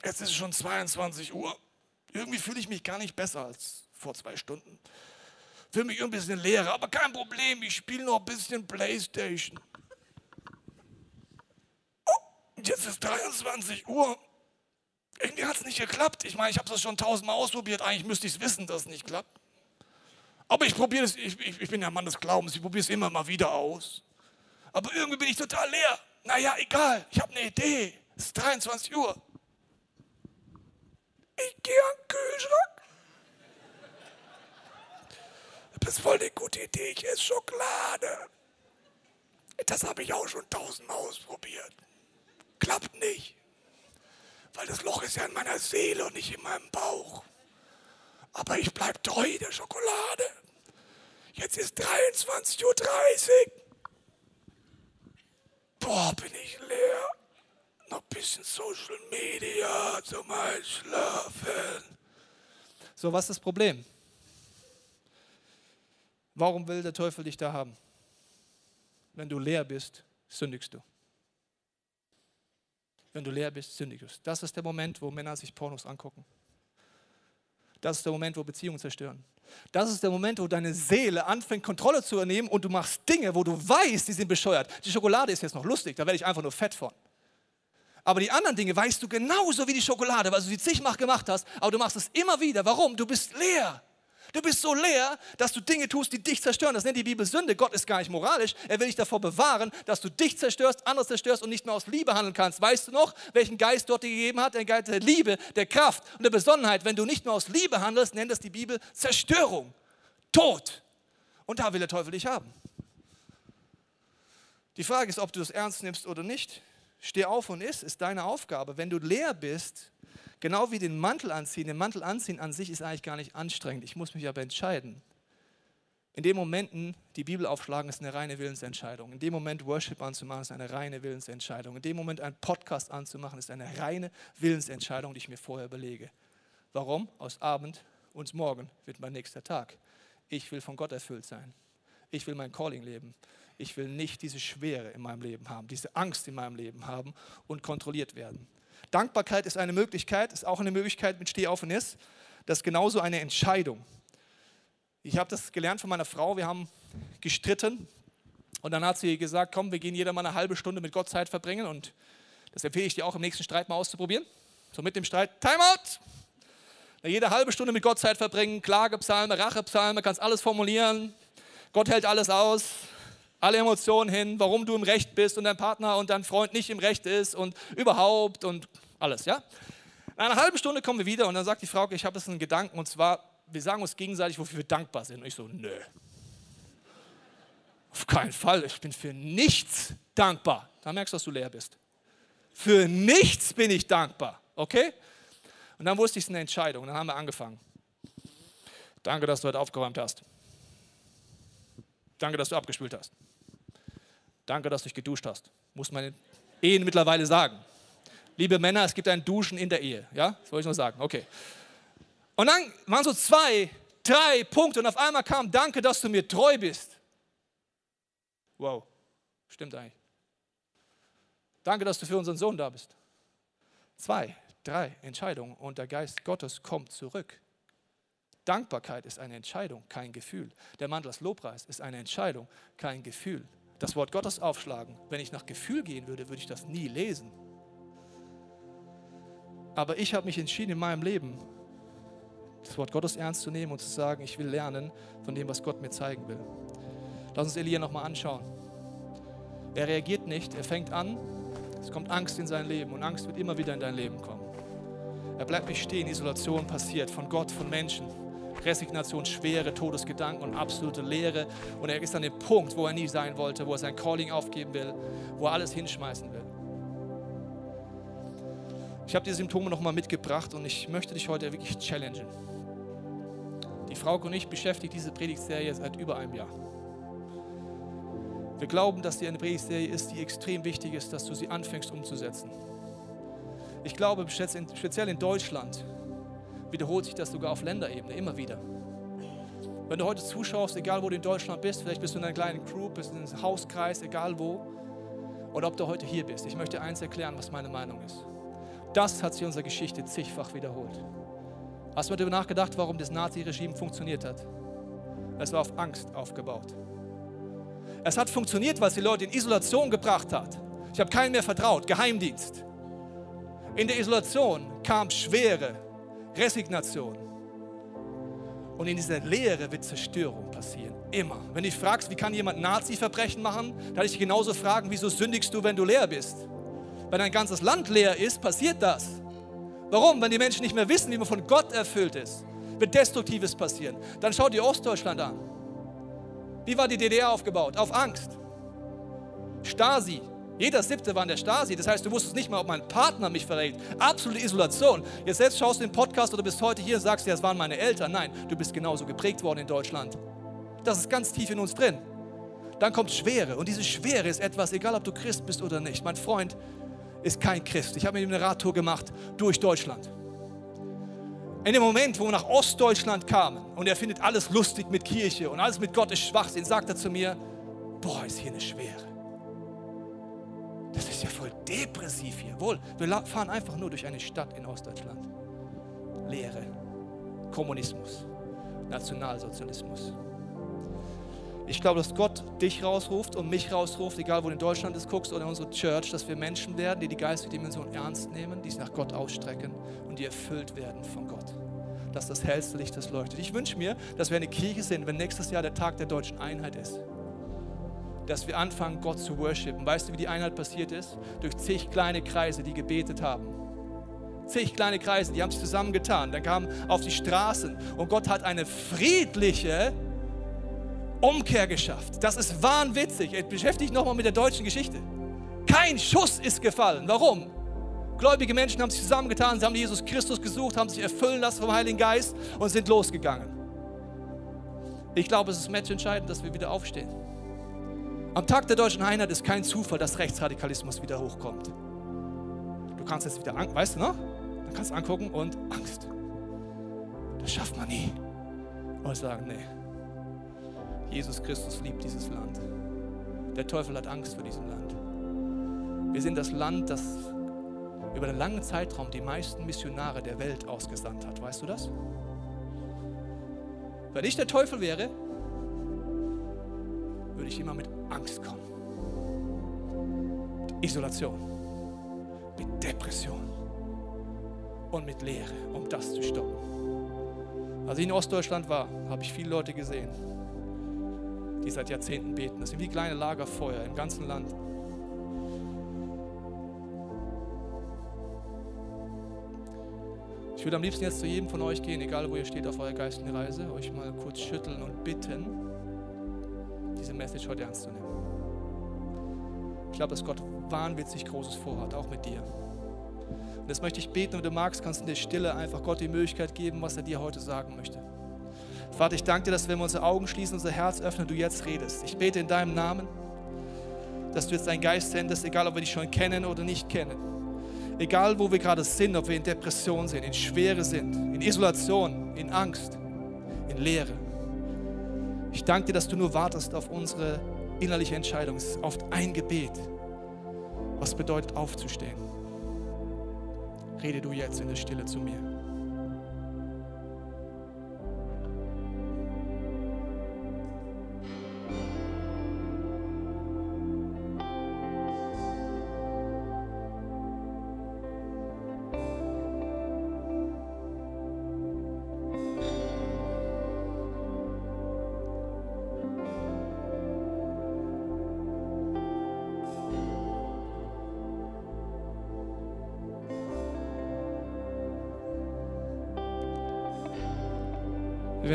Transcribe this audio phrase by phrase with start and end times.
[0.04, 1.58] Jetzt ist es schon 22 Uhr.
[2.14, 4.80] Irgendwie fühle ich mich gar nicht besser als vor zwei Stunden.
[5.72, 9.58] Fühle mich ein bisschen leerer, aber kein Problem, ich spiele noch ein bisschen Playstation.
[12.06, 12.12] Oh,
[12.58, 14.18] jetzt ist 23 Uhr.
[15.20, 16.26] irgendwie hat es nicht geklappt.
[16.26, 17.82] Ich meine, ich habe das schon tausendmal ausprobiert.
[17.82, 19.40] Eigentlich müsste ich es wissen, dass es nicht klappt.
[20.50, 22.90] Aber ich probiere es, ich, ich, ich bin ja Mann des Glaubens, ich probiere es
[22.90, 24.04] immer mal wieder aus.
[24.74, 26.00] Aber irgendwie bin ich total leer.
[26.26, 27.94] Naja, egal, ich habe eine Idee.
[28.18, 29.16] Es ist 23 Uhr.
[31.48, 32.82] Ich gehe an den Kühlschrank.
[35.80, 38.30] Das ist voll eine gute Idee, ich esse Schokolade.
[39.66, 41.74] Das habe ich auch schon tausendmal ausprobiert.
[42.60, 43.36] Klappt nicht.
[44.54, 47.24] Weil das Loch ist ja in meiner Seele und nicht in meinem Bauch.
[48.34, 50.24] Aber ich bleibe treu der Schokolade.
[51.34, 52.76] Jetzt ist 23.30 Uhr.
[55.80, 57.21] Boah, bin ich leer.
[57.92, 61.84] Noch ein bisschen Social Media zum Einschlafen.
[62.96, 63.84] So, was ist das Problem?
[66.34, 67.76] Warum will der Teufel dich da haben?
[69.14, 70.82] Wenn du leer bist, sündigst du.
[73.12, 74.22] Wenn du leer bist, sündigst du.
[74.24, 76.24] Das ist der Moment, wo Männer sich Pornos angucken.
[77.82, 79.22] Das ist der Moment, wo Beziehungen zerstören.
[79.74, 83.36] Das ist der Moment, wo deine Seele anfängt, Kontrolle zu übernehmen und du machst Dinge,
[83.36, 84.70] wo du weißt, die sind bescheuert.
[84.86, 86.94] Die Schokolade ist jetzt noch lustig, da werde ich einfach nur fett von.
[88.04, 91.30] Aber die anderen Dinge weißt du genauso wie die Schokolade, weil du sie zigmal gemacht
[91.30, 92.66] hast, aber du machst es immer wieder.
[92.66, 92.96] Warum?
[92.96, 93.82] Du bist leer.
[94.34, 96.74] Du bist so leer, dass du Dinge tust, die dich zerstören.
[96.74, 97.56] Das nennt die Bibel Sünde.
[97.56, 98.56] Gott ist gar nicht moralisch.
[98.70, 101.88] Er will dich davor bewahren, dass du dich zerstörst, andere zerstörst und nicht mehr aus
[101.88, 102.62] Liebe handeln kannst.
[102.62, 104.54] Weißt du noch, welchen Geist Gott dir gegeben hat?
[104.54, 106.86] Den Geist der Liebe, der Kraft und der Besonnenheit.
[106.86, 109.74] Wenn du nicht mehr aus Liebe handelst, nennt das die Bibel Zerstörung,
[110.32, 110.82] Tod.
[111.46, 112.54] Und da will der Teufel dich haben.
[114.78, 116.62] Die Frage ist, ob du das ernst nimmst oder nicht.
[117.02, 118.78] Steh auf und iss, ist deine Aufgabe.
[118.78, 119.92] Wenn du leer bist,
[120.42, 121.68] Genau wie den Mantel anziehen.
[121.68, 123.84] Den Mantel anziehen an sich ist eigentlich gar nicht anstrengend.
[123.84, 125.02] Ich muss mich aber entscheiden.
[126.14, 129.14] In den Momenten die Bibel aufschlagen, ist eine reine Willensentscheidung.
[129.14, 131.76] In dem Moment Worship anzumachen, ist eine reine Willensentscheidung.
[131.76, 136.10] In dem Moment einen Podcast anzumachen, ist eine reine Willensentscheidung, die ich mir vorher überlege.
[136.74, 137.08] Warum?
[137.20, 139.78] Aus Abend und morgen wird mein nächster Tag.
[140.28, 141.54] Ich will von Gott erfüllt sein.
[142.10, 143.14] Ich will mein Calling leben.
[143.62, 147.14] Ich will nicht diese Schwere in meinem Leben haben, diese Angst in meinem Leben haben
[147.46, 148.48] und kontrolliert werden.
[148.90, 151.98] Dankbarkeit ist eine Möglichkeit, ist auch eine Möglichkeit mit Steh auf und ist.
[152.48, 153.86] Das ist genauso eine Entscheidung.
[155.04, 156.36] Ich habe das gelernt von meiner Frau.
[156.38, 156.68] Wir haben
[157.22, 157.88] gestritten
[158.62, 161.08] und dann hat sie gesagt: Komm, wir gehen jeder mal eine halbe Stunde mit Gott
[161.08, 161.68] Zeit verbringen.
[161.68, 161.94] Und
[162.54, 164.26] das empfehle ich dir auch im nächsten Streit mal auszuprobieren.
[164.72, 166.00] So mit dem Streit: Timeout!
[167.04, 171.14] Jede halbe Stunde mit Gott Zeit verbringen, Klagepsalme, Rachepsalme, kannst alles formulieren.
[171.74, 172.66] Gott hält alles aus
[173.42, 176.70] alle Emotionen hin, warum du im Recht bist und dein Partner und dein Freund nicht
[176.70, 178.70] im Recht ist und überhaupt und
[179.00, 179.44] alles, ja?
[180.16, 182.30] Nach einer halben Stunde kommen wir wieder und dann sagt die Frau, ich habe jetzt
[182.30, 185.22] einen Gedanken und zwar, wir sagen uns gegenseitig, wofür wir dankbar sind.
[185.22, 185.74] Und ich so, nö.
[187.92, 190.70] Auf keinen Fall, ich bin für nichts dankbar.
[190.82, 191.78] Da merkst du, dass du leer bist.
[192.54, 194.94] Für nichts bin ich dankbar, okay?
[195.80, 196.84] Und dann wusste ich, es ist eine Entscheidung.
[196.84, 197.60] Und dann haben wir angefangen.
[199.02, 200.22] Danke, dass du heute aufgeräumt hast.
[202.20, 203.12] Danke, dass du abgespült hast.
[204.46, 205.50] Danke, dass du dich geduscht hast.
[205.74, 206.14] Muss man
[206.62, 207.60] Ehen mittlerweile sagen.
[208.38, 210.08] Liebe Männer, es gibt ein Duschen in der Ehe.
[210.14, 211.02] Ja, das wollte ich nur sagen.
[211.02, 211.26] Okay.
[212.36, 213.70] Und dann waren so zwei,
[214.04, 216.98] drei Punkte und auf einmal kam, danke, dass du mir treu bist.
[218.58, 218.84] Wow,
[219.50, 220.00] stimmt eigentlich.
[221.64, 222.96] Danke, dass du für unseren Sohn da bist.
[223.98, 227.40] Zwei, drei Entscheidungen und der Geist Gottes kommt zurück.
[228.46, 230.52] Dankbarkeit ist eine Entscheidung, kein Gefühl.
[230.80, 233.48] Der Mantel des Lobpreis ist eine Entscheidung, kein Gefühl
[233.82, 234.96] das Wort Gottes aufschlagen.
[235.10, 237.32] Wenn ich nach Gefühl gehen würde, würde ich das nie lesen.
[239.74, 241.40] Aber ich habe mich entschieden in meinem Leben,
[242.64, 244.92] das Wort Gottes ernst zu nehmen und zu sagen, ich will lernen
[245.24, 246.40] von dem, was Gott mir zeigen will.
[247.34, 248.44] Lass uns Elia nochmal anschauen.
[249.74, 251.18] Er reagiert nicht, er fängt an,
[251.82, 254.44] es kommt Angst in sein Leben und Angst wird immer wieder in dein Leben kommen.
[255.40, 258.06] Er bleibt nicht stehen, Isolation passiert von Gott, von Menschen.
[258.64, 261.48] Resignation, schwere Todesgedanken und absolute Leere.
[261.82, 264.32] Und er ist an dem Punkt, wo er nie sein wollte, wo er sein Calling
[264.32, 264.94] aufgeben will,
[265.38, 266.44] wo er alles hinschmeißen will.
[269.08, 272.26] Ich habe die Symptome nochmal mitgebracht und ich möchte dich heute wirklich challengen.
[273.90, 276.48] Die Frau und ich beschäftigt diese Predigtserie seit über einem Jahr.
[278.58, 281.92] Wir glauben, dass die eine Predigtserie ist, die extrem wichtig ist, dass du sie anfängst
[281.92, 282.52] umzusetzen.
[283.84, 285.84] Ich glaube, speziell in Deutschland
[286.72, 288.58] wiederholt sich das sogar auf Länderebene immer wieder.
[289.88, 292.34] Wenn du heute zuschaust, egal wo du in Deutschland bist, vielleicht bist du in einer
[292.34, 294.66] kleinen Crew, bist in einem Hauskreis, egal wo,
[295.54, 298.26] oder ob du heute hier bist, ich möchte eins erklären, was meine Meinung ist.
[298.94, 301.04] Das hat sich in unserer Geschichte zigfach wiederholt.
[301.96, 304.46] Hast du mal darüber nachgedacht, warum das Nazi-Regime funktioniert hat?
[305.40, 306.74] Es war auf Angst aufgebaut.
[308.04, 310.58] Es hat funktioniert, weil es die Leute in Isolation gebracht hat.
[310.94, 311.86] Ich habe keinen mehr vertraut.
[311.86, 312.64] Geheimdienst.
[313.76, 315.76] In der Isolation kam Schwere,
[316.36, 317.18] Resignation.
[318.78, 320.96] Und in dieser Lehre wird Zerstörung passieren.
[321.12, 321.42] Immer.
[321.54, 325.64] Wenn du fragst, wie kann jemand Nazi-Verbrechen machen, dann ich genauso fragen, wieso sündigst du,
[325.64, 326.48] wenn du leer bist?
[327.10, 329.22] Wenn ein ganzes Land leer ist, passiert das.
[329.90, 330.22] Warum?
[330.22, 332.46] Wenn die Menschen nicht mehr wissen, wie man von Gott erfüllt ist,
[332.80, 333.98] wird Destruktives passieren.
[334.20, 335.38] Dann schau dir Ostdeutschland an.
[336.66, 337.76] Wie war die DDR aufgebaut?
[337.78, 338.38] Auf Angst.
[339.64, 340.22] Stasi.
[340.58, 341.76] Jeder Siebte war in der Stasi.
[341.76, 343.76] Das heißt, du wusstest nicht mal, ob mein Partner mich verrät.
[343.98, 345.04] Absolute Isolation.
[345.26, 347.58] Jetzt selbst schaust du den Podcast oder bist heute hier und sagst, ja, das waren
[347.58, 348.12] meine Eltern.
[348.12, 350.18] Nein, du bist genauso geprägt worden in Deutschland.
[350.84, 351.98] Das ist ganz tief in uns drin.
[352.80, 353.58] Dann kommt Schwere.
[353.58, 356.04] Und diese Schwere ist etwas, egal ob du Christ bist oder nicht.
[356.04, 356.58] Mein Freund
[357.24, 357.98] ist kein Christ.
[357.98, 360.12] Ich habe mit ihm eine Radtour gemacht durch Deutschland.
[361.64, 365.48] In dem Moment, wo wir nach Ostdeutschland kamen und er findet alles lustig mit Kirche
[365.48, 367.38] und alles mit Gott ist Schwachsinn, sagt er zu mir,
[368.02, 369.11] boah, ist hier eine Schwere.
[370.94, 372.60] Das ist ja voll depressiv hier.
[372.60, 375.28] Wohl, wir fahren einfach nur durch eine Stadt in Ostdeutschland.
[376.28, 376.66] Leere,
[377.52, 378.26] Kommunismus,
[378.90, 380.14] Nationalsozialismus.
[381.68, 385.08] Ich glaube, dass Gott dich rausruft und mich rausruft, egal wo du in Deutschland es
[385.08, 388.62] guckst oder in unsere Church, dass wir Menschen werden, die die geistige Dimension ernst nehmen,
[388.62, 389.72] die sich nach Gott ausstrecken
[390.08, 391.46] und die erfüllt werden von Gott.
[392.12, 393.40] Dass das hellste Licht das leuchtet.
[393.40, 396.40] Ich wünsche mir, dass wir eine Kirche sind, wenn nächstes Jahr der Tag der deutschen
[396.40, 397.00] Einheit ist.
[398.28, 399.86] Dass wir anfangen, Gott zu worshipen.
[399.86, 401.18] Weißt du, wie die Einheit passiert ist?
[401.42, 403.62] Durch zig kleine Kreise, die gebetet haben
[404.52, 408.44] zig kleine Kreise, die haben sich zusammengetan, dann kamen auf die Straßen und Gott hat
[408.44, 409.94] eine friedliche
[411.22, 412.22] Umkehr geschafft.
[412.22, 413.34] Das ist wahnwitzig.
[413.34, 414.98] Ich beschäftige mich nochmal mit der deutschen Geschichte.
[415.68, 417.04] Kein Schuss ist gefallen.
[417.08, 417.50] Warum?
[418.18, 421.72] Gläubige Menschen haben sich zusammengetan, sie haben Jesus Christus gesucht, haben sich erfüllen lassen vom
[421.72, 423.50] Heiligen Geist und sind losgegangen.
[425.16, 427.10] Ich glaube, es ist matchentscheidend, dass wir wieder aufstehen.
[428.34, 431.68] Am Tag der deutschen Einheit ist kein Zufall, dass Rechtsradikalismus wieder hochkommt.
[431.68, 434.16] Du kannst jetzt wieder, weißt du noch?
[434.16, 436.08] Dann kannst du angucken und Angst.
[437.40, 438.10] Das schafft man nie.
[439.04, 439.66] Und sagen, nee,
[441.14, 442.62] Jesus Christus liebt dieses Land.
[443.58, 444.96] Der Teufel hat Angst vor diesem Land.
[446.14, 447.02] Wir sind das Land, das
[448.16, 451.42] über einen langen Zeitraum die meisten Missionare der Welt ausgesandt hat.
[451.42, 451.90] Weißt du das?
[454.14, 455.10] Wenn ich der Teufel wäre,
[457.42, 458.62] würde ich immer mit Angst kommen.
[460.62, 461.40] Mit Isolation,
[462.56, 463.50] mit Depression
[464.92, 467.88] und mit Leere, um das zu stoppen.
[467.88, 470.10] Als ich in Ostdeutschland war, habe ich viele Leute gesehen,
[471.66, 472.60] die seit Jahrzehnten beten.
[472.60, 474.54] Das sind wie kleine Lagerfeuer im ganzen Land.
[480.58, 482.80] Ich würde am liebsten jetzt zu jedem von euch gehen, egal wo ihr steht auf
[482.80, 485.71] eurer geistigen Reise, euch mal kurz schütteln und bitten,
[487.02, 488.06] diese Message heute ernst zu nehmen.
[489.92, 492.42] Ich glaube, dass Gott wahnwitzig Großes vorhat, auch mit dir.
[493.58, 496.00] Und das möchte ich beten, wenn du magst, kannst du in der Stille einfach Gott
[496.00, 498.00] die Möglichkeit geben, was er dir heute sagen möchte.
[498.92, 501.66] Vater, ich danke dir, dass wenn wir unsere Augen schließen, unser Herz öffnen, du jetzt
[501.66, 502.04] redest.
[502.06, 503.08] Ich bete in deinem Namen,
[504.34, 507.18] dass du jetzt deinen Geist sendest, egal ob wir dich schon kennen oder nicht kennen.
[508.00, 512.36] Egal wo wir gerade sind, ob wir in Depression sind, in Schwere sind, in Isolation,
[512.36, 512.98] in Angst,
[513.70, 514.14] in Leere.
[515.52, 517.40] Ich danke dir, dass du nur wartest auf unsere
[517.80, 518.56] innerliche Entscheidung.
[518.58, 519.72] Es ist oft ein Gebet,
[521.00, 522.16] was bedeutet aufzustehen.
[524.02, 525.61] Rede du jetzt in der Stille zu mir.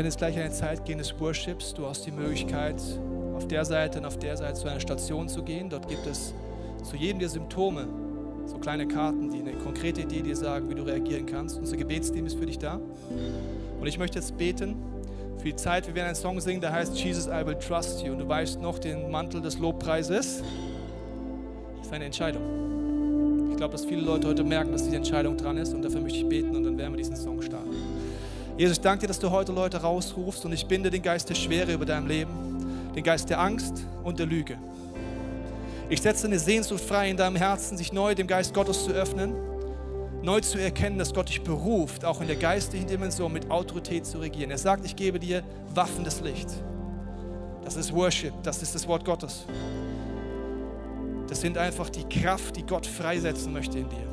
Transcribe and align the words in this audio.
Werden 0.07 0.13
jetzt 0.13 0.19
gleich 0.19 0.35
in 0.35 0.41
eine 0.41 0.51
Zeit 0.51 0.85
gehen 0.85 0.99
des 0.99 1.19
Worships. 1.19 1.73
Du 1.73 1.85
hast 1.85 2.05
die 2.05 2.11
Möglichkeit, 2.11 2.81
auf 3.35 3.45
der 3.45 3.65
Seite 3.65 3.99
und 3.99 4.05
auf 4.05 4.17
der 4.17 4.37
Seite 4.37 4.53
zu 4.53 4.69
einer 4.69 4.79
Station 4.79 5.27
zu 5.27 5.43
gehen. 5.43 5.69
Dort 5.69 5.89
gibt 5.89 6.07
es 6.07 6.33
zu 6.83 6.95
jedem 6.95 7.19
der 7.19 7.27
Symptome 7.27 7.87
so 8.45 8.57
kleine 8.57 8.87
Karten, 8.87 9.29
die 9.29 9.39
eine 9.39 9.51
konkrete 9.51 10.01
Idee 10.01 10.21
dir 10.21 10.37
sagen, 10.37 10.69
wie 10.69 10.75
du 10.75 10.83
reagieren 10.83 11.25
kannst. 11.25 11.59
Unser 11.59 11.75
Gebetsteam 11.75 12.25
ist 12.25 12.39
für 12.39 12.45
dich 12.45 12.57
da. 12.57 12.79
Und 13.81 13.85
ich 13.85 13.99
möchte 13.99 14.17
jetzt 14.17 14.37
beten 14.37 14.77
für 15.39 15.47
die 15.47 15.55
Zeit. 15.57 15.87
Wir 15.87 15.95
werden 15.95 16.07
einen 16.07 16.15
Song 16.15 16.39
singen, 16.39 16.61
der 16.61 16.71
heißt 16.71 16.97
Jesus, 16.97 17.27
I 17.27 17.45
will 17.45 17.55
trust 17.55 18.01
you. 18.01 18.13
Und 18.13 18.19
du 18.19 18.29
weißt 18.29 18.61
noch 18.61 18.79
den 18.79 19.11
Mantel 19.11 19.41
des 19.41 19.59
Lobpreises. 19.59 20.41
Das 21.79 21.87
ist 21.87 21.93
eine 21.93 22.05
Entscheidung. 22.05 23.49
Ich 23.51 23.57
glaube, 23.57 23.73
dass 23.73 23.83
viele 23.83 24.03
Leute 24.03 24.29
heute 24.29 24.45
merken, 24.45 24.71
dass 24.71 24.85
diese 24.85 24.95
Entscheidung 24.95 25.35
dran 25.35 25.57
ist. 25.57 25.73
Und 25.73 25.81
dafür 25.81 25.99
möchte 25.99 26.19
ich 26.19 26.29
beten 26.29 26.55
und 26.55 26.63
dann 26.63 26.77
werden 26.77 26.93
wir 26.93 26.97
diesen 26.97 27.17
Song 27.17 27.41
starten. 27.41 27.66
Jesus, 28.57 28.77
ich 28.77 28.81
danke 28.81 29.01
dir, 29.01 29.07
dass 29.07 29.19
du 29.19 29.29
heute 29.29 29.51
Leute 29.51 29.77
rausrufst 29.77 30.43
und 30.45 30.51
ich 30.51 30.65
binde 30.65 30.89
den 30.89 31.03
Geist 31.03 31.29
der 31.29 31.35
Schwere 31.35 31.73
über 31.73 31.85
deinem 31.85 32.07
Leben, 32.07 32.31
den 32.95 33.03
Geist 33.03 33.29
der 33.29 33.39
Angst 33.39 33.85
und 34.03 34.17
der 34.17 34.25
Lüge. 34.25 34.57
Ich 35.89 36.01
setze 36.01 36.25
eine 36.25 36.39
Sehnsucht 36.39 36.83
frei 36.83 37.11
in 37.11 37.17
deinem 37.17 37.35
Herzen, 37.35 37.77
sich 37.77 37.93
neu 37.93 38.15
dem 38.15 38.25
Geist 38.25 38.55
Gottes 38.55 38.83
zu 38.83 38.91
öffnen, 38.91 39.35
neu 40.23 40.41
zu 40.41 40.57
erkennen, 40.57 40.97
dass 40.97 41.13
Gott 41.13 41.29
dich 41.29 41.43
beruft, 41.43 42.03
auch 42.03 42.19
in 42.19 42.25
der 42.25 42.35
geistlichen 42.35 42.87
Dimension 42.87 43.31
mit 43.31 43.51
Autorität 43.51 44.07
zu 44.07 44.17
regieren. 44.17 44.49
Er 44.49 44.57
sagt, 44.57 44.85
ich 44.85 44.95
gebe 44.95 45.19
dir 45.19 45.43
Waffen 45.75 46.03
des 46.03 46.21
Lichts. 46.21 46.55
Das 47.63 47.75
ist 47.75 47.93
Worship, 47.93 48.33
das 48.41 48.63
ist 48.63 48.73
das 48.73 48.87
Wort 48.87 49.05
Gottes. 49.05 49.45
Das 51.29 51.41
sind 51.41 51.59
einfach 51.59 51.91
die 51.91 52.05
Kraft, 52.05 52.55
die 52.55 52.65
Gott 52.65 52.87
freisetzen 52.87 53.53
möchte 53.53 53.77
in 53.77 53.87
dir. 53.87 54.09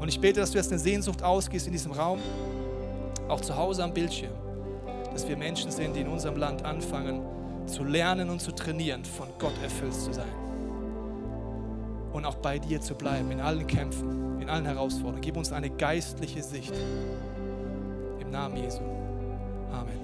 Und 0.00 0.08
ich 0.08 0.20
bete, 0.20 0.40
dass 0.40 0.50
du 0.50 0.58
jetzt 0.58 0.72
eine 0.72 0.80
Sehnsucht 0.80 1.22
ausgehst 1.22 1.68
in 1.68 1.72
diesem 1.72 1.92
Raum, 1.92 2.18
auch 3.28 3.40
zu 3.40 3.56
Hause 3.56 3.84
am 3.84 3.92
Bildschirm, 3.92 4.32
dass 5.12 5.26
wir 5.28 5.36
Menschen 5.36 5.70
sind, 5.70 5.94
die 5.96 6.00
in 6.00 6.08
unserem 6.08 6.36
Land 6.36 6.64
anfangen 6.64 7.22
zu 7.66 7.84
lernen 7.84 8.30
und 8.30 8.40
zu 8.40 8.52
trainieren, 8.52 9.04
von 9.04 9.28
Gott 9.38 9.54
erfüllt 9.62 9.94
zu 9.94 10.12
sein. 10.12 10.32
Und 12.12 12.24
auch 12.24 12.36
bei 12.36 12.58
dir 12.58 12.80
zu 12.80 12.94
bleiben, 12.94 13.30
in 13.30 13.40
allen 13.40 13.66
Kämpfen, 13.66 14.40
in 14.40 14.48
allen 14.48 14.66
Herausforderungen. 14.66 15.20
Gib 15.20 15.36
uns 15.36 15.52
eine 15.52 15.70
geistliche 15.70 16.42
Sicht. 16.42 16.74
Im 18.20 18.30
Namen 18.30 18.56
Jesu. 18.56 18.80
Amen. 19.72 20.03